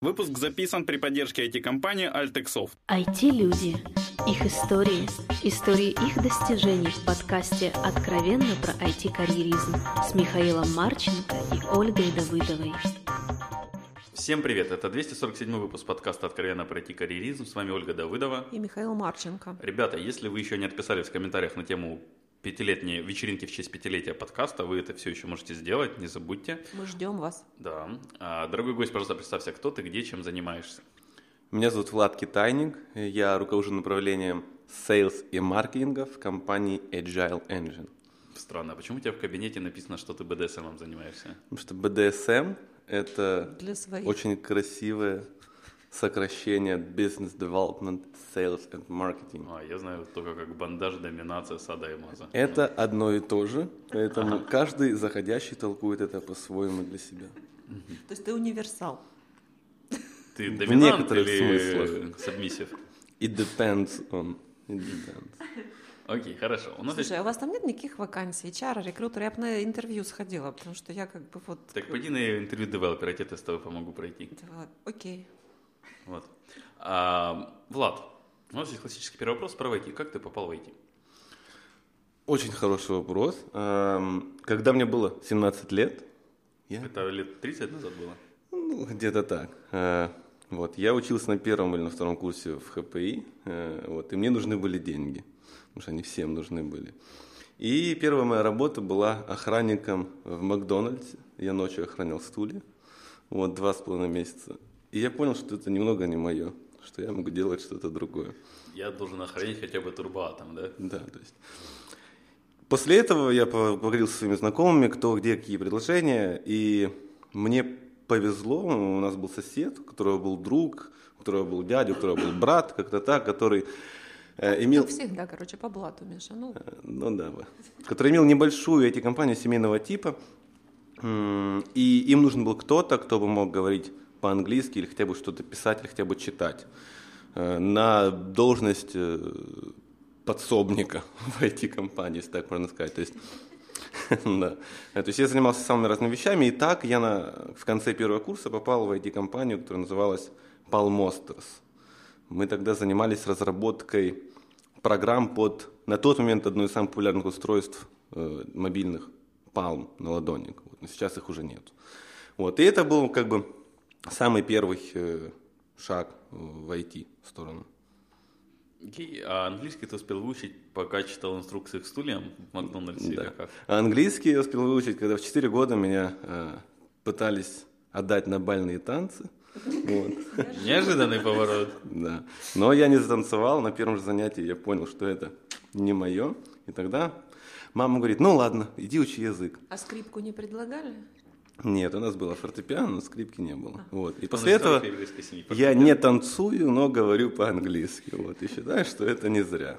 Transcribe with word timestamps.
Выпуск 0.00 0.38
записан 0.38 0.84
при 0.86 0.96
поддержке 0.96 1.48
IT-компании 1.48 2.08
Altexoft. 2.08 2.76
IT-люди. 2.86 3.78
Их 4.30 4.46
истории. 4.46 5.08
Истории 5.42 5.90
их 5.90 6.22
достижений 6.22 6.86
в 6.86 7.04
подкасте 7.04 7.72
«Откровенно 7.84 8.54
про 8.62 8.74
IT-карьеризм» 8.74 9.74
с 10.08 10.14
Михаилом 10.14 10.72
Марченко 10.72 11.34
и 11.52 11.76
Ольгой 11.76 12.12
Давыдовой. 12.12 12.72
Всем 14.12 14.40
привет! 14.40 14.70
Это 14.70 14.88
247 14.88 15.50
выпуск 15.56 15.84
подкаста 15.84 16.28
«Откровенно 16.28 16.64
про 16.64 16.78
IT-карьеризм». 16.78 17.44
С 17.44 17.56
вами 17.56 17.72
Ольга 17.72 17.92
Давыдова. 17.92 18.46
И 18.52 18.58
Михаил 18.60 18.94
Марченко. 18.94 19.56
Ребята, 19.60 19.96
если 19.96 20.28
вы 20.28 20.38
еще 20.38 20.58
не 20.58 20.66
отписались 20.66 21.08
в 21.08 21.12
комментариях 21.12 21.56
на 21.56 21.64
тему 21.64 22.00
пятилетней 22.42 23.00
вечеринки 23.00 23.46
в 23.46 23.50
честь 23.50 23.70
пятилетия 23.70 24.14
подкаста. 24.14 24.64
Вы 24.64 24.78
это 24.78 24.94
все 24.94 25.10
еще 25.10 25.26
можете 25.26 25.54
сделать, 25.54 25.98
не 25.98 26.06
забудьте. 26.06 26.64
Мы 26.72 26.86
ждем 26.86 27.18
вас. 27.18 27.44
Да. 27.58 27.90
А, 28.20 28.46
дорогой 28.48 28.74
гость, 28.74 28.92
пожалуйста, 28.92 29.14
представься, 29.14 29.52
кто 29.52 29.70
ты, 29.70 29.82
где, 29.82 30.02
чем 30.02 30.22
занимаешься. 30.22 30.82
Меня 31.50 31.70
зовут 31.70 31.92
Влад 31.92 32.16
Китайник. 32.16 32.76
Я 32.94 33.38
руковожу 33.38 33.72
направлением 33.72 34.44
Sales 34.68 35.26
и 35.30 35.40
маркетинга 35.40 36.04
в 36.04 36.18
компании 36.18 36.80
Agile 36.92 37.46
Engine. 37.48 37.88
Странно, 38.36 38.74
а 38.74 38.76
почему 38.76 38.98
у 38.98 39.00
тебя 39.00 39.12
в 39.12 39.18
кабинете 39.18 39.58
написано, 39.58 39.96
что 39.98 40.14
ты 40.14 40.24
BDSM 40.24 40.78
занимаешься? 40.78 41.36
Потому 41.48 41.58
что 41.58 41.74
BDSM— 41.74 42.56
это 42.86 43.58
очень 44.04 44.36
красивое 44.36 45.24
сокращение 45.90 46.76
Business 46.76 47.36
Development, 47.36 48.04
Sales 48.38 48.70
and 48.70 48.86
Marketing. 48.88 49.46
А, 49.48 49.62
я 49.64 49.78
знаю 49.78 50.06
только 50.14 50.34
как 50.34 50.56
бандаж, 50.56 50.96
доминация, 50.96 51.58
сада 51.58 51.90
и 51.90 51.96
маза. 51.96 52.28
Это 52.32 52.66
одно 52.66 53.12
и 53.12 53.20
то 53.20 53.46
же, 53.46 53.68
поэтому 53.90 54.36
ага. 54.36 54.44
каждый 54.44 54.92
заходящий 54.92 55.56
толкует 55.56 56.00
это 56.00 56.20
по-своему 56.20 56.82
для 56.84 56.98
себя. 56.98 57.26
То 58.08 58.12
есть 58.12 58.24
ты 58.24 58.34
универсал? 58.34 59.00
Ты 60.36 60.56
доминант 60.56 61.10
или 61.12 62.12
сабмиссив? 62.18 62.68
It 63.20 63.34
depends 63.34 64.08
on... 64.10 64.36
It 64.68 64.78
depends. 64.78 65.28
Окей, 66.06 66.34
хорошо. 66.36 66.74
У 66.78 66.84
нас 66.84 66.94
Слушай, 66.94 67.08
есть... 67.10 67.18
а 67.18 67.20
у 67.20 67.24
вас 67.24 67.36
там 67.36 67.50
нет 67.50 67.64
никаких 67.64 67.98
вакансий? 67.98 68.48
HR, 68.48 68.82
рекрутер? 68.82 69.22
Я 69.22 69.30
бы 69.30 69.40
на 69.40 69.62
интервью 69.62 70.04
сходила, 70.04 70.52
потому 70.52 70.74
что 70.74 70.92
я 70.92 71.06
как 71.06 71.22
бы 71.22 71.40
вот... 71.46 71.58
Так 71.74 71.88
пойди 71.88 72.08
на 72.08 72.38
интервью 72.38 72.66
девелопера, 72.66 73.10
я 73.10 73.16
тебе 73.16 73.24
тестовый 73.26 73.60
помогу 73.60 73.92
пройти. 73.92 74.30
Окей. 74.86 75.26
Вот. 76.06 76.24
А, 76.78 77.52
Влад, 77.68 78.02
у 78.52 78.56
нас 78.56 78.68
есть 78.68 78.80
классический 78.80 79.18
первый 79.18 79.34
вопрос 79.34 79.54
про 79.54 79.74
IT. 79.76 79.92
Как 79.92 80.10
ты 80.10 80.18
попал 80.18 80.46
в 80.46 80.50
IT? 80.50 80.72
Очень 82.26 82.52
хороший 82.52 82.96
вопрос. 82.96 83.36
Когда 83.52 84.72
мне 84.72 84.84
было 84.84 85.18
17 85.24 85.72
лет... 85.72 86.04
Я... 86.68 86.84
Это 86.84 87.08
лет 87.08 87.40
30 87.40 87.72
назад 87.72 87.92
было? 87.94 88.14
Ну, 88.50 88.84
где-то 88.84 89.22
так. 89.22 89.50
А, 89.72 90.12
вот, 90.50 90.76
я 90.76 90.94
учился 90.94 91.30
на 91.30 91.38
первом 91.38 91.74
или 91.74 91.82
на 91.82 91.90
втором 91.90 92.16
курсе 92.16 92.54
в 92.54 92.68
ХПИ, 92.68 93.24
а, 93.46 93.84
вот, 93.88 94.12
и 94.12 94.16
мне 94.16 94.28
нужны 94.28 94.58
были 94.58 94.78
деньги, 94.78 95.24
потому 95.68 95.82
что 95.82 95.90
они 95.92 96.02
всем 96.02 96.34
нужны 96.34 96.62
были. 96.62 96.94
И 97.56 97.94
первая 97.94 98.24
моя 98.24 98.42
работа 98.42 98.82
была 98.82 99.24
охранником 99.26 100.10
в 100.24 100.42
Макдональдсе. 100.42 101.16
Я 101.38 101.54
ночью 101.54 101.84
охранял 101.84 102.20
стулья, 102.20 102.62
вот, 103.30 103.54
два 103.54 103.72
с 103.72 103.78
половиной 103.78 104.08
месяца. 104.08 104.56
И 104.92 104.98
я 104.98 105.10
понял, 105.10 105.34
что 105.34 105.54
это 105.54 105.70
немного 105.70 106.06
не 106.06 106.16
мое, 106.16 106.52
что 106.84 107.02
я 107.02 107.12
могу 107.12 107.30
делать 107.30 107.60
что-то 107.60 107.90
другое. 107.90 108.34
Я 108.74 108.90
должен 108.90 109.20
охранять 109.20 109.60
хотя 109.60 109.80
бы 109.80 109.90
турбоатом, 109.90 110.54
да? 110.54 110.70
Да, 110.78 110.98
то 110.98 111.18
есть. 111.18 111.34
После 112.68 112.98
этого 112.98 113.30
я 113.30 113.46
поговорил 113.46 114.06
со 114.06 114.18
своими 114.18 114.34
знакомыми, 114.34 114.88
кто 114.88 115.16
где 115.16 115.36
какие 115.36 115.56
предложения, 115.56 116.40
и 116.44 116.90
мне 117.32 117.64
повезло, 118.06 118.66
у 118.66 119.00
нас 119.00 119.16
был 119.16 119.28
сосед, 119.28 119.78
у 119.78 119.84
которого 119.84 120.18
был 120.18 120.36
друг, 120.36 120.90
у 121.16 121.18
которого 121.18 121.44
был 121.44 121.62
дядя, 121.62 121.92
у 121.92 121.94
которого 121.94 122.16
был 122.16 122.32
брат, 122.32 122.72
как-то 122.72 123.00
так, 123.00 123.24
который 123.24 123.64
э, 124.36 124.64
имел... 124.64 124.82
Ну, 124.82 124.88
всегда, 124.88 125.26
короче, 125.26 125.56
по 125.56 125.68
блату, 125.68 126.04
Миша, 126.04 126.34
ну... 126.34 126.52
Э, 126.54 126.72
ну 126.82 127.16
да, 127.16 127.32
который 127.86 128.10
имел 128.12 128.24
небольшую 128.24 128.86
эти 128.86 129.00
компанию 129.00 129.36
семейного 129.36 129.78
типа, 129.78 130.16
и 131.02 132.04
им 132.08 132.22
нужен 132.22 132.44
был 132.44 132.56
кто-то, 132.56 132.98
кто 132.98 133.20
бы 133.20 133.28
мог 133.28 133.50
говорить 133.50 133.92
по-английски 134.20 134.78
или 134.78 134.86
хотя 134.86 135.06
бы 135.06 135.14
что-то 135.14 135.42
писать, 135.42 135.80
или 135.80 135.88
хотя 135.88 136.04
бы 136.04 136.16
читать. 136.16 136.66
Э, 137.34 137.58
на 137.58 138.10
должность 138.10 138.92
э, 138.94 139.18
подсобника 140.24 141.02
в 141.18 141.42
IT-компании, 141.42 142.18
если 142.18 142.30
так 142.30 142.50
можно 142.50 142.68
сказать. 142.68 142.94
То 142.94 143.00
есть, 143.00 143.14
да. 144.24 144.56
То 144.94 145.04
есть 145.06 145.18
я 145.18 145.26
занимался 145.26 145.60
самыми 145.60 145.86
разными 145.86 146.10
вещами, 146.12 146.46
и 146.46 146.50
так 146.50 146.84
я 146.84 147.00
на, 147.00 147.34
в 147.56 147.64
конце 147.64 147.94
первого 147.94 148.18
курса 148.18 148.50
попал 148.50 148.86
в 148.86 148.92
IT-компанию, 148.92 149.58
которая 149.58 149.82
называлась 149.82 150.30
Palmosters. 150.70 151.44
Мы 152.28 152.46
тогда 152.46 152.74
занимались 152.74 153.26
разработкой 153.26 154.22
программ 154.82 155.34
под, 155.34 155.70
на 155.86 155.96
тот 155.96 156.18
момент, 156.18 156.46
одно 156.46 156.64
из 156.64 156.72
самых 156.72 156.90
популярных 156.90 157.26
устройств 157.26 157.88
э, 158.12 158.44
мобильных, 158.54 159.08
Palm 159.54 159.88
на 159.98 160.10
ладони. 160.10 160.54
Вот, 160.64 160.82
но 160.82 160.88
сейчас 160.88 161.16
их 161.16 161.28
уже 161.28 161.42
нет. 161.42 161.72
Вот, 162.36 162.60
и 162.60 162.64
это 162.64 162.84
был 162.84 163.08
как 163.08 163.28
бы 163.28 163.46
самый 164.10 164.42
первый 164.42 164.80
э, 164.94 165.30
шаг 165.76 166.08
в 166.30 166.70
IT 166.70 167.06
сторону. 167.24 167.66
Okay. 168.80 169.22
А 169.26 169.48
английский 169.48 169.86
ты 169.86 169.96
успел 169.96 170.20
выучить, 170.20 170.54
пока 170.72 171.02
читал 171.02 171.36
инструкции 171.36 171.80
к 171.80 171.86
стульям 171.86 172.32
в 172.50 172.54
Макдональдсе? 172.54 173.12
Да. 173.12 173.24
Как? 173.30 173.50
Английский 173.66 174.30
я 174.30 174.40
успел 174.40 174.62
выучить, 174.62 174.98
когда 174.98 175.16
в 175.16 175.20
4 175.20 175.48
года 175.48 175.74
меня 175.74 176.16
э, 176.22 176.56
пытались 177.02 177.64
отдать 177.90 178.28
на 178.28 178.38
бальные 178.38 178.78
танцы. 178.78 179.28
Вот. 179.64 180.12
Неожиданный 180.64 181.20
поворот. 181.20 181.70
Да. 181.84 182.24
Но 182.54 182.72
я 182.72 182.86
не 182.86 182.98
затанцевал. 182.98 183.60
На 183.60 183.72
первом 183.72 183.96
же 183.96 184.02
занятии 184.02 184.42
я 184.42 184.54
понял, 184.54 184.86
что 184.86 185.06
это 185.06 185.32
не 185.74 185.92
мое. 185.92 186.34
И 186.66 186.72
тогда 186.72 187.12
мама 187.74 187.98
говорит, 187.98 188.20
ну 188.20 188.36
ладно, 188.36 188.68
иди 188.76 189.00
учи 189.00 189.22
язык. 189.22 189.58
А 189.68 189.76
скрипку 189.76 190.20
не 190.20 190.32
предлагали? 190.32 190.94
Нет, 191.64 191.94
у 191.94 192.00
нас 192.00 192.14
было 192.14 192.34
фортепиано, 192.34 192.88
но 192.88 193.00
скрипки 193.00 193.40
не 193.40 193.54
было. 193.56 193.84
Вот. 193.90 194.18
И 194.20 194.26
после 194.26 194.52
этого 194.52 194.82
я 195.50 195.74
не 195.74 195.94
танцую, 195.94 196.70
но 196.70 196.88
говорю 196.88 197.30
по-английски. 197.30 198.14
Вот. 198.14 198.42
И 198.42 198.48
считаю, 198.48 198.84
что 198.84 199.04
это 199.04 199.28
не 199.28 199.42
зря. 199.42 199.78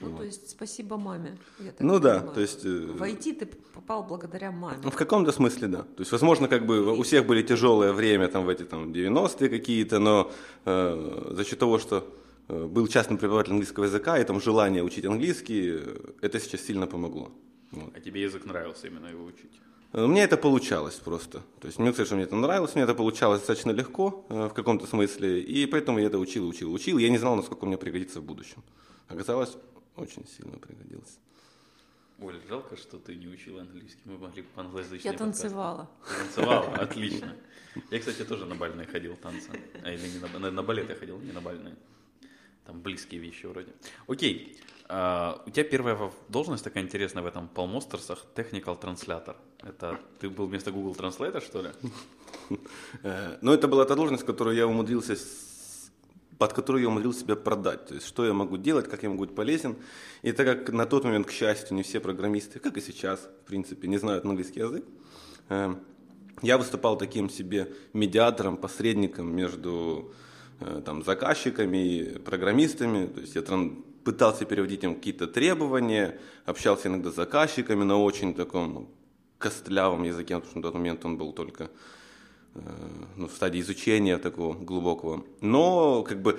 Ну, 0.00 0.10
вот. 0.10 0.18
то 0.18 0.24
есть 0.24 0.50
спасибо 0.50 0.96
маме. 0.96 1.36
Я 1.58 1.72
так 1.72 1.80
ну 1.80 1.98
понимаю. 1.98 2.20
да, 2.20 2.32
то 2.32 2.40
есть... 2.40 2.64
Э, 2.64 2.92
Войти 2.92 3.32
ты 3.32 3.46
попал 3.46 4.04
благодаря 4.04 4.52
маме. 4.52 4.78
Ну, 4.84 4.90
в 4.90 4.94
каком-то 4.94 5.32
смысле, 5.32 5.68
да. 5.68 5.82
То 5.82 6.00
есть, 6.00 6.12
возможно, 6.12 6.46
как 6.48 6.66
бы 6.66 6.96
у 6.96 7.02
всех 7.02 7.26
были 7.26 7.42
тяжелое 7.42 7.92
время, 7.92 8.28
там, 8.28 8.44
в 8.44 8.48
эти 8.48 8.62
там 8.62 8.92
90-е 8.92 9.48
какие-то, 9.48 9.98
но 9.98 10.30
э, 10.64 11.32
за 11.32 11.44
счет 11.44 11.58
того, 11.58 11.78
что 11.78 12.06
э, 12.48 12.66
был 12.66 12.86
частным 12.86 13.18
преподавателем 13.18 13.56
английского 13.56 13.84
языка, 13.84 14.18
и 14.18 14.24
там 14.24 14.40
желание 14.40 14.84
учить 14.84 15.04
английский, 15.04 15.78
э, 15.80 15.96
это 16.20 16.38
сейчас 16.38 16.60
сильно 16.60 16.86
помогло. 16.86 17.32
Вот. 17.72 17.92
А 17.96 18.00
тебе 18.00 18.22
язык 18.22 18.46
нравился 18.46 18.86
именно 18.86 19.06
его 19.08 19.24
учить? 19.24 19.60
У 19.92 20.06
меня 20.06 20.24
это 20.24 20.36
получалось 20.36 20.96
просто. 20.96 21.42
То 21.60 21.66
есть 21.66 21.78
мне, 21.78 21.92
кстати, 21.92 22.12
мне 22.12 22.24
это 22.24 22.36
нравилось, 22.36 22.74
мне 22.74 22.84
это 22.84 22.94
получалось 22.94 23.40
достаточно 23.40 23.70
легко 23.70 24.26
э, 24.28 24.48
в 24.48 24.54
каком-то 24.54 24.86
смысле, 24.86 25.40
и 25.40 25.64
поэтому 25.64 25.98
я 25.98 26.08
это 26.08 26.18
учил, 26.18 26.46
учил, 26.46 26.72
учил. 26.72 26.98
Я 26.98 27.08
не 27.08 27.16
знал, 27.16 27.36
насколько 27.36 27.64
мне 27.64 27.78
пригодится 27.78 28.20
в 28.20 28.24
будущем. 28.24 28.62
Оказалось, 29.08 29.56
очень 29.96 30.26
сильно 30.26 30.58
пригодилось. 30.58 31.18
Оля, 32.20 32.38
жалко, 32.48 32.76
что 32.76 32.98
ты 32.98 33.14
не 33.14 33.28
учила 33.28 33.62
английский. 33.62 34.02
Мы 34.04 34.18
могли 34.18 34.42
бы 34.42 34.48
по-английски 34.54 35.06
Я 35.06 35.12
танцевала. 35.14 35.88
Танцевала? 36.18 36.74
Отлично. 36.74 37.34
Я, 37.90 37.98
кстати, 38.00 38.24
тоже 38.24 38.44
на 38.44 38.56
бальные 38.56 38.86
ходил 38.86 39.16
танцы. 39.16 39.48
А, 39.84 39.92
или 39.92 40.06
не 40.06 40.18
на, 40.18 40.38
на, 40.38 40.50
на 40.50 40.62
балет 40.62 40.90
я 40.90 40.96
ходил, 40.96 41.18
не 41.20 41.32
на 41.32 41.40
бальные. 41.40 41.76
Там 42.66 42.80
близкие 42.80 43.20
вещи 43.20 43.46
вроде. 43.46 43.72
Окей. 44.06 44.58
Uh, 44.88 45.38
у 45.44 45.50
тебя 45.50 45.64
первая 45.64 46.10
должность 46.30 46.64
такая 46.64 46.82
интересная 46.82 47.22
в 47.22 47.26
этом 47.26 47.50
Palmosters'ах– 47.54 48.24
Technical 48.34 48.80
Translator. 48.80 49.36
Это 49.62 49.98
ты 50.18 50.30
был 50.30 50.46
вместо 50.46 50.72
Google 50.72 50.94
Translator, 50.94 51.44
что 51.44 51.62
ли? 51.62 51.70
Э, 53.02 53.36
ну, 53.42 53.52
это 53.52 53.68
была 53.68 53.84
та 53.84 53.94
должность, 53.94 54.24
которую 54.24 54.56
я 54.56 54.66
умудрился, 54.66 55.14
под 56.38 56.54
которую 56.54 56.82
я 56.82 56.88
умудрился 56.88 57.20
себя 57.20 57.36
продать. 57.36 57.86
То 57.86 57.94
есть, 57.94 58.06
что 58.06 58.24
я 58.24 58.32
могу 58.32 58.56
делать, 58.56 58.88
как 58.88 59.02
я 59.02 59.10
могу 59.10 59.26
быть 59.26 59.34
полезен. 59.34 59.76
И 60.22 60.32
так 60.32 60.46
как 60.46 60.70
на 60.70 60.86
тот 60.86 61.04
момент, 61.04 61.26
к 61.26 61.30
счастью, 61.30 61.76
не 61.76 61.82
все 61.82 62.00
программисты, 62.00 62.58
как 62.58 62.78
и 62.78 62.80
сейчас, 62.80 63.20
в 63.20 63.46
принципе, 63.46 63.88
не 63.88 63.98
знают 63.98 64.24
английский 64.24 64.60
язык, 64.60 64.84
э, 65.50 65.74
я 66.40 66.56
выступал 66.56 66.96
таким 66.96 67.28
себе 67.28 67.74
медиатором, 67.92 68.56
посредником 68.56 69.36
между 69.36 70.14
э, 70.60 70.80
там, 70.82 71.02
заказчиками 71.02 71.76
и 71.76 72.18
программистами. 72.18 73.06
То 73.06 73.20
есть 73.20 73.34
я 73.34 73.42
пытался 74.04 74.44
переводить 74.44 74.84
им 74.84 74.94
какие-то 74.94 75.26
требования, 75.26 76.18
общался 76.46 76.88
иногда 76.88 77.10
с 77.10 77.14
заказчиками 77.14 77.84
на 77.84 77.96
очень 77.96 78.34
таком 78.34 78.88
костлявом 79.38 80.02
языке, 80.04 80.34
потому 80.34 80.50
что 80.50 80.58
на 80.58 80.62
тот 80.62 80.74
момент 80.74 81.04
он 81.04 81.16
был 81.16 81.32
только 81.32 81.70
э, 82.54 82.60
ну, 83.16 83.28
в 83.28 83.32
стадии 83.32 83.60
изучения 83.60 84.18
такого 84.18 84.54
глубокого. 84.54 85.24
Но 85.40 86.02
как 86.02 86.20
бы 86.22 86.38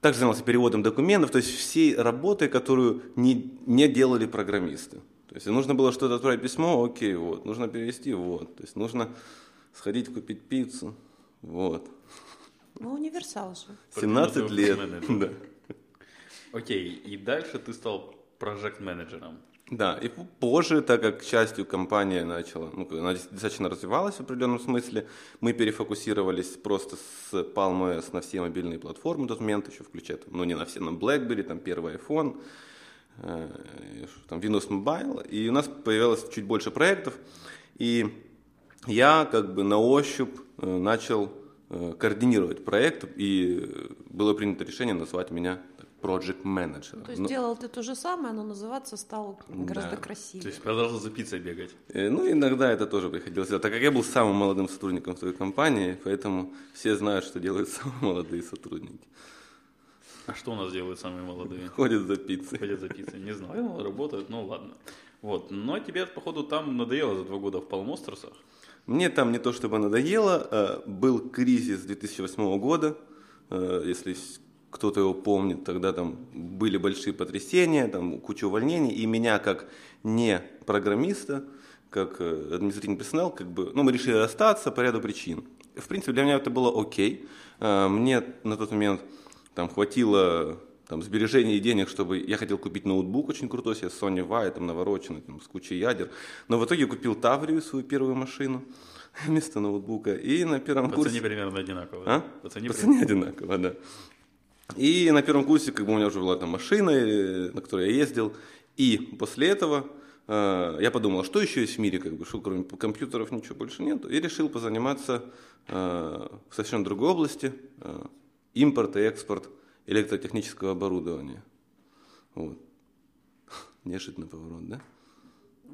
также 0.00 0.20
занимался 0.20 0.42
переводом 0.42 0.82
документов, 0.82 1.30
то 1.30 1.38
есть 1.38 1.50
всей 1.50 1.96
работой, 1.96 2.48
которую 2.48 3.02
не, 3.16 3.58
не 3.66 3.88
делали 3.88 4.26
программисты. 4.26 5.00
То 5.28 5.34
есть 5.34 5.46
нужно 5.46 5.74
было 5.74 5.92
что-то 5.92 6.16
отправить 6.16 6.42
письмо, 6.42 6.82
окей, 6.84 7.14
вот, 7.14 7.44
нужно 7.44 7.68
перевести, 7.68 8.12
вот. 8.12 8.56
То 8.56 8.62
есть 8.64 8.76
нужно 8.76 9.10
сходить 9.74 10.12
купить 10.12 10.42
пиццу, 10.42 10.94
Вот. 11.42 11.88
Ну, 12.78 12.94
универсал 12.94 13.54
же. 13.54 13.76
17 14.00 14.34
Продвинутый 14.34 14.56
лет. 14.56 15.20
Да. 15.20 15.28
Окей, 16.52 16.94
и 16.94 17.16
дальше 17.16 17.58
ты 17.58 17.72
стал 17.72 18.14
проект-менеджером. 18.38 19.38
Да, 19.70 19.96
и 20.02 20.08
позже, 20.08 20.82
так 20.82 21.00
как, 21.00 21.20
к 21.20 21.22
счастью, 21.22 21.64
компания 21.64 22.24
начала, 22.24 22.70
ну, 22.72 22.88
она 22.90 23.12
достаточно 23.12 23.68
развивалась 23.68 24.16
в 24.16 24.20
определенном 24.20 24.58
смысле, 24.58 25.06
мы 25.40 25.52
перефокусировались 25.52 26.56
просто 26.56 26.96
с 26.96 27.32
Palm 27.32 27.80
OS 27.82 28.12
на 28.12 28.20
все 28.20 28.40
мобильные 28.40 28.80
платформы 28.80 29.26
в 29.26 29.28
тот 29.28 29.38
момент, 29.38 29.72
еще 29.72 29.84
включая, 29.84 30.18
ну, 30.26 30.42
не 30.42 30.56
на 30.56 30.64
все, 30.64 30.80
на 30.80 30.90
BlackBerry, 30.90 31.44
там, 31.44 31.60
первый 31.60 31.94
iPhone, 31.94 32.40
э, 33.18 33.48
там, 34.28 34.40
Windows 34.40 34.68
Mobile, 34.68 35.28
и 35.28 35.48
у 35.48 35.52
нас 35.52 35.68
появилось 35.68 36.28
чуть 36.30 36.46
больше 36.46 36.72
проектов, 36.72 37.16
и 37.78 38.12
я 38.88 39.24
как 39.30 39.54
бы 39.54 39.62
на 39.62 39.78
ощупь 39.78 40.36
э, 40.58 40.78
начал 40.78 41.32
э, 41.68 41.94
координировать 41.96 42.64
проект, 42.64 43.04
и 43.16 43.88
было 44.08 44.34
принято 44.34 44.64
решение 44.64 44.94
назвать 44.94 45.30
меня 45.30 45.62
так, 45.76 45.86
project 46.02 46.42
manager. 46.44 47.02
То 47.04 47.12
есть 47.12 47.26
делал 47.26 47.56
ты 47.56 47.68
то 47.68 47.82
же 47.82 47.94
самое, 47.94 48.32
но 48.34 48.42
называться 48.42 48.96
стал 48.96 49.38
гораздо 49.48 49.96
То 49.96 50.02
красивее. 50.02 50.48
есть 50.50 50.62
продолжал 50.62 50.98
за 50.98 51.10
пиццей 51.10 51.38
бегать. 51.40 51.70
Э, 51.88 52.08
Ну, 52.10 52.30
иногда 52.30 52.70
это 52.72 52.86
тоже 52.86 53.08
приходилось 53.08 53.48
делать, 53.48 53.62
так 53.62 53.72
как 53.72 53.82
я 53.82 53.90
был 53.90 54.02
самым 54.04 54.36
молодым 54.36 54.68
сотрудником 54.68 55.14
в 55.14 55.20
той 55.20 55.32
компании, 55.32 55.96
поэтому 56.04 56.52
все 56.74 56.96
знают, 56.96 57.24
что 57.24 57.40
делают 57.40 57.68
самые 57.82 57.98
молодые 58.02 58.42
сотрудники. 58.42 59.06
А 60.26 60.34
что 60.34 60.52
у 60.52 60.54
нас 60.54 60.72
делают 60.72 60.98
самые 61.00 61.22
молодые? 61.22 61.68
Ходят 61.68 62.02
за 62.06 62.16
пиццей. 62.16 62.58
Ходят 62.58 62.80
за 62.80 62.88
пиццей. 62.88 63.20
Не 63.20 63.34
знаю, 63.34 63.82
работают, 63.82 64.28
ну 64.30 64.46
ладно. 64.46 64.74
Вот. 65.22 65.50
Но 65.50 65.78
тебе, 65.78 66.06
походу, 66.06 66.44
там 66.44 66.76
надоело 66.76 67.14
за 67.16 67.24
два 67.24 67.38
года 67.38 67.58
в 67.58 67.68
Палмостерсах. 67.68 68.32
Мне 68.86 69.10
там 69.10 69.32
не 69.32 69.38
то 69.38 69.52
чтобы 69.52 69.78
надоело, 69.78 70.48
э, 70.50 70.80
был 70.88 71.18
кризис 71.30 71.80
2008 71.82 72.58
года, 72.58 72.96
э, 73.50 73.82
если 73.86 74.16
кто-то 74.70 75.00
его 75.00 75.14
помнит, 75.14 75.64
тогда 75.64 75.92
там 75.92 76.16
были 76.32 76.76
большие 76.76 77.12
потрясения, 77.12 77.88
там 77.88 78.18
куча 78.20 78.44
увольнений, 78.46 78.92
и 78.92 79.06
меня 79.06 79.38
как 79.38 79.68
не 80.02 80.40
программиста, 80.66 81.44
как 81.90 82.20
э, 82.20 82.50
административный 82.54 82.96
персонал, 82.96 83.30
как 83.34 83.48
бы, 83.50 83.72
ну, 83.74 83.82
мы 83.82 83.92
решили 83.92 84.14
расстаться 84.14 84.70
по 84.70 84.80
ряду 84.80 85.00
причин. 85.00 85.44
В 85.76 85.88
принципе, 85.88 86.12
для 86.12 86.22
меня 86.22 86.36
это 86.36 86.50
было 86.50 86.80
окей. 86.80 87.26
Э, 87.58 87.88
Мне 87.88 88.22
на 88.44 88.56
тот 88.56 88.70
момент 88.70 89.00
там 89.54 89.68
хватило 89.68 90.58
там, 90.86 91.02
сбережений 91.02 91.56
и 91.56 91.60
денег, 91.60 91.88
чтобы 91.88 92.18
я 92.18 92.36
хотел 92.36 92.58
купить 92.58 92.84
ноутбук 92.84 93.28
очень 93.28 93.48
крутой, 93.48 93.74
себе 93.76 93.88
Sony 93.88 94.26
Vaio, 94.26 94.50
там, 94.52 94.66
навороченный, 94.66 95.20
там, 95.20 95.40
с 95.40 95.46
кучей 95.48 95.78
ядер. 95.78 96.10
Но 96.48 96.58
в 96.58 96.64
итоге 96.64 96.86
купил 96.86 97.14
Таврию, 97.16 97.60
свою 97.60 97.84
первую 97.84 98.14
машину, 98.14 98.62
вместо 99.26 99.58
ноутбука. 99.60 100.14
И 100.14 100.44
на 100.44 100.60
первом 100.60 100.90
По 100.90 100.96
курсе... 100.96 101.10
цене 101.10 101.22
примерно 101.22 101.58
одинаково. 101.58 102.02
А? 102.06 102.18
да? 102.20 102.24
По 102.42 102.48
цене 102.50 102.68
По 102.68 102.74
примерно- 102.74 103.02
одинаково, 103.02 103.58
да. 103.58 103.74
И 104.76 105.10
на 105.10 105.22
первом 105.22 105.44
курсе 105.44 105.72
как 105.72 105.86
бы 105.86 105.92
у 105.92 105.96
меня 105.96 106.06
уже 106.06 106.20
была 106.20 106.36
там 106.36 106.50
машина, 106.50 106.90
э, 106.90 107.50
на 107.52 107.60
которой 107.60 107.90
я 107.90 107.96
ездил. 107.96 108.32
И 108.76 109.16
после 109.18 109.48
этого 109.48 109.86
э, 110.26 110.78
я 110.80 110.90
подумал, 110.90 111.20
а 111.20 111.24
что 111.24 111.40
еще 111.40 111.60
есть 111.60 111.76
в 111.76 111.78
мире, 111.78 111.98
как 111.98 112.14
бы, 112.14 112.24
что 112.24 112.40
кроме 112.40 112.64
компьютеров 112.64 113.30
ничего 113.30 113.56
больше 113.56 113.82
нету. 113.82 114.08
И 114.08 114.20
решил 114.20 114.48
позаниматься 114.48 115.24
э, 115.68 116.28
в 116.48 116.54
совершенно 116.54 116.84
другой 116.84 117.10
области. 117.10 117.52
э, 117.80 118.02
импорт 118.54 118.96
и 118.96 119.00
экспорт 119.00 119.48
электротехнического 119.86 120.72
оборудования. 120.72 121.42
Вот. 122.34 122.58
Неожиданный 123.84 124.26
поворот, 124.26 124.68
да? 124.68 124.80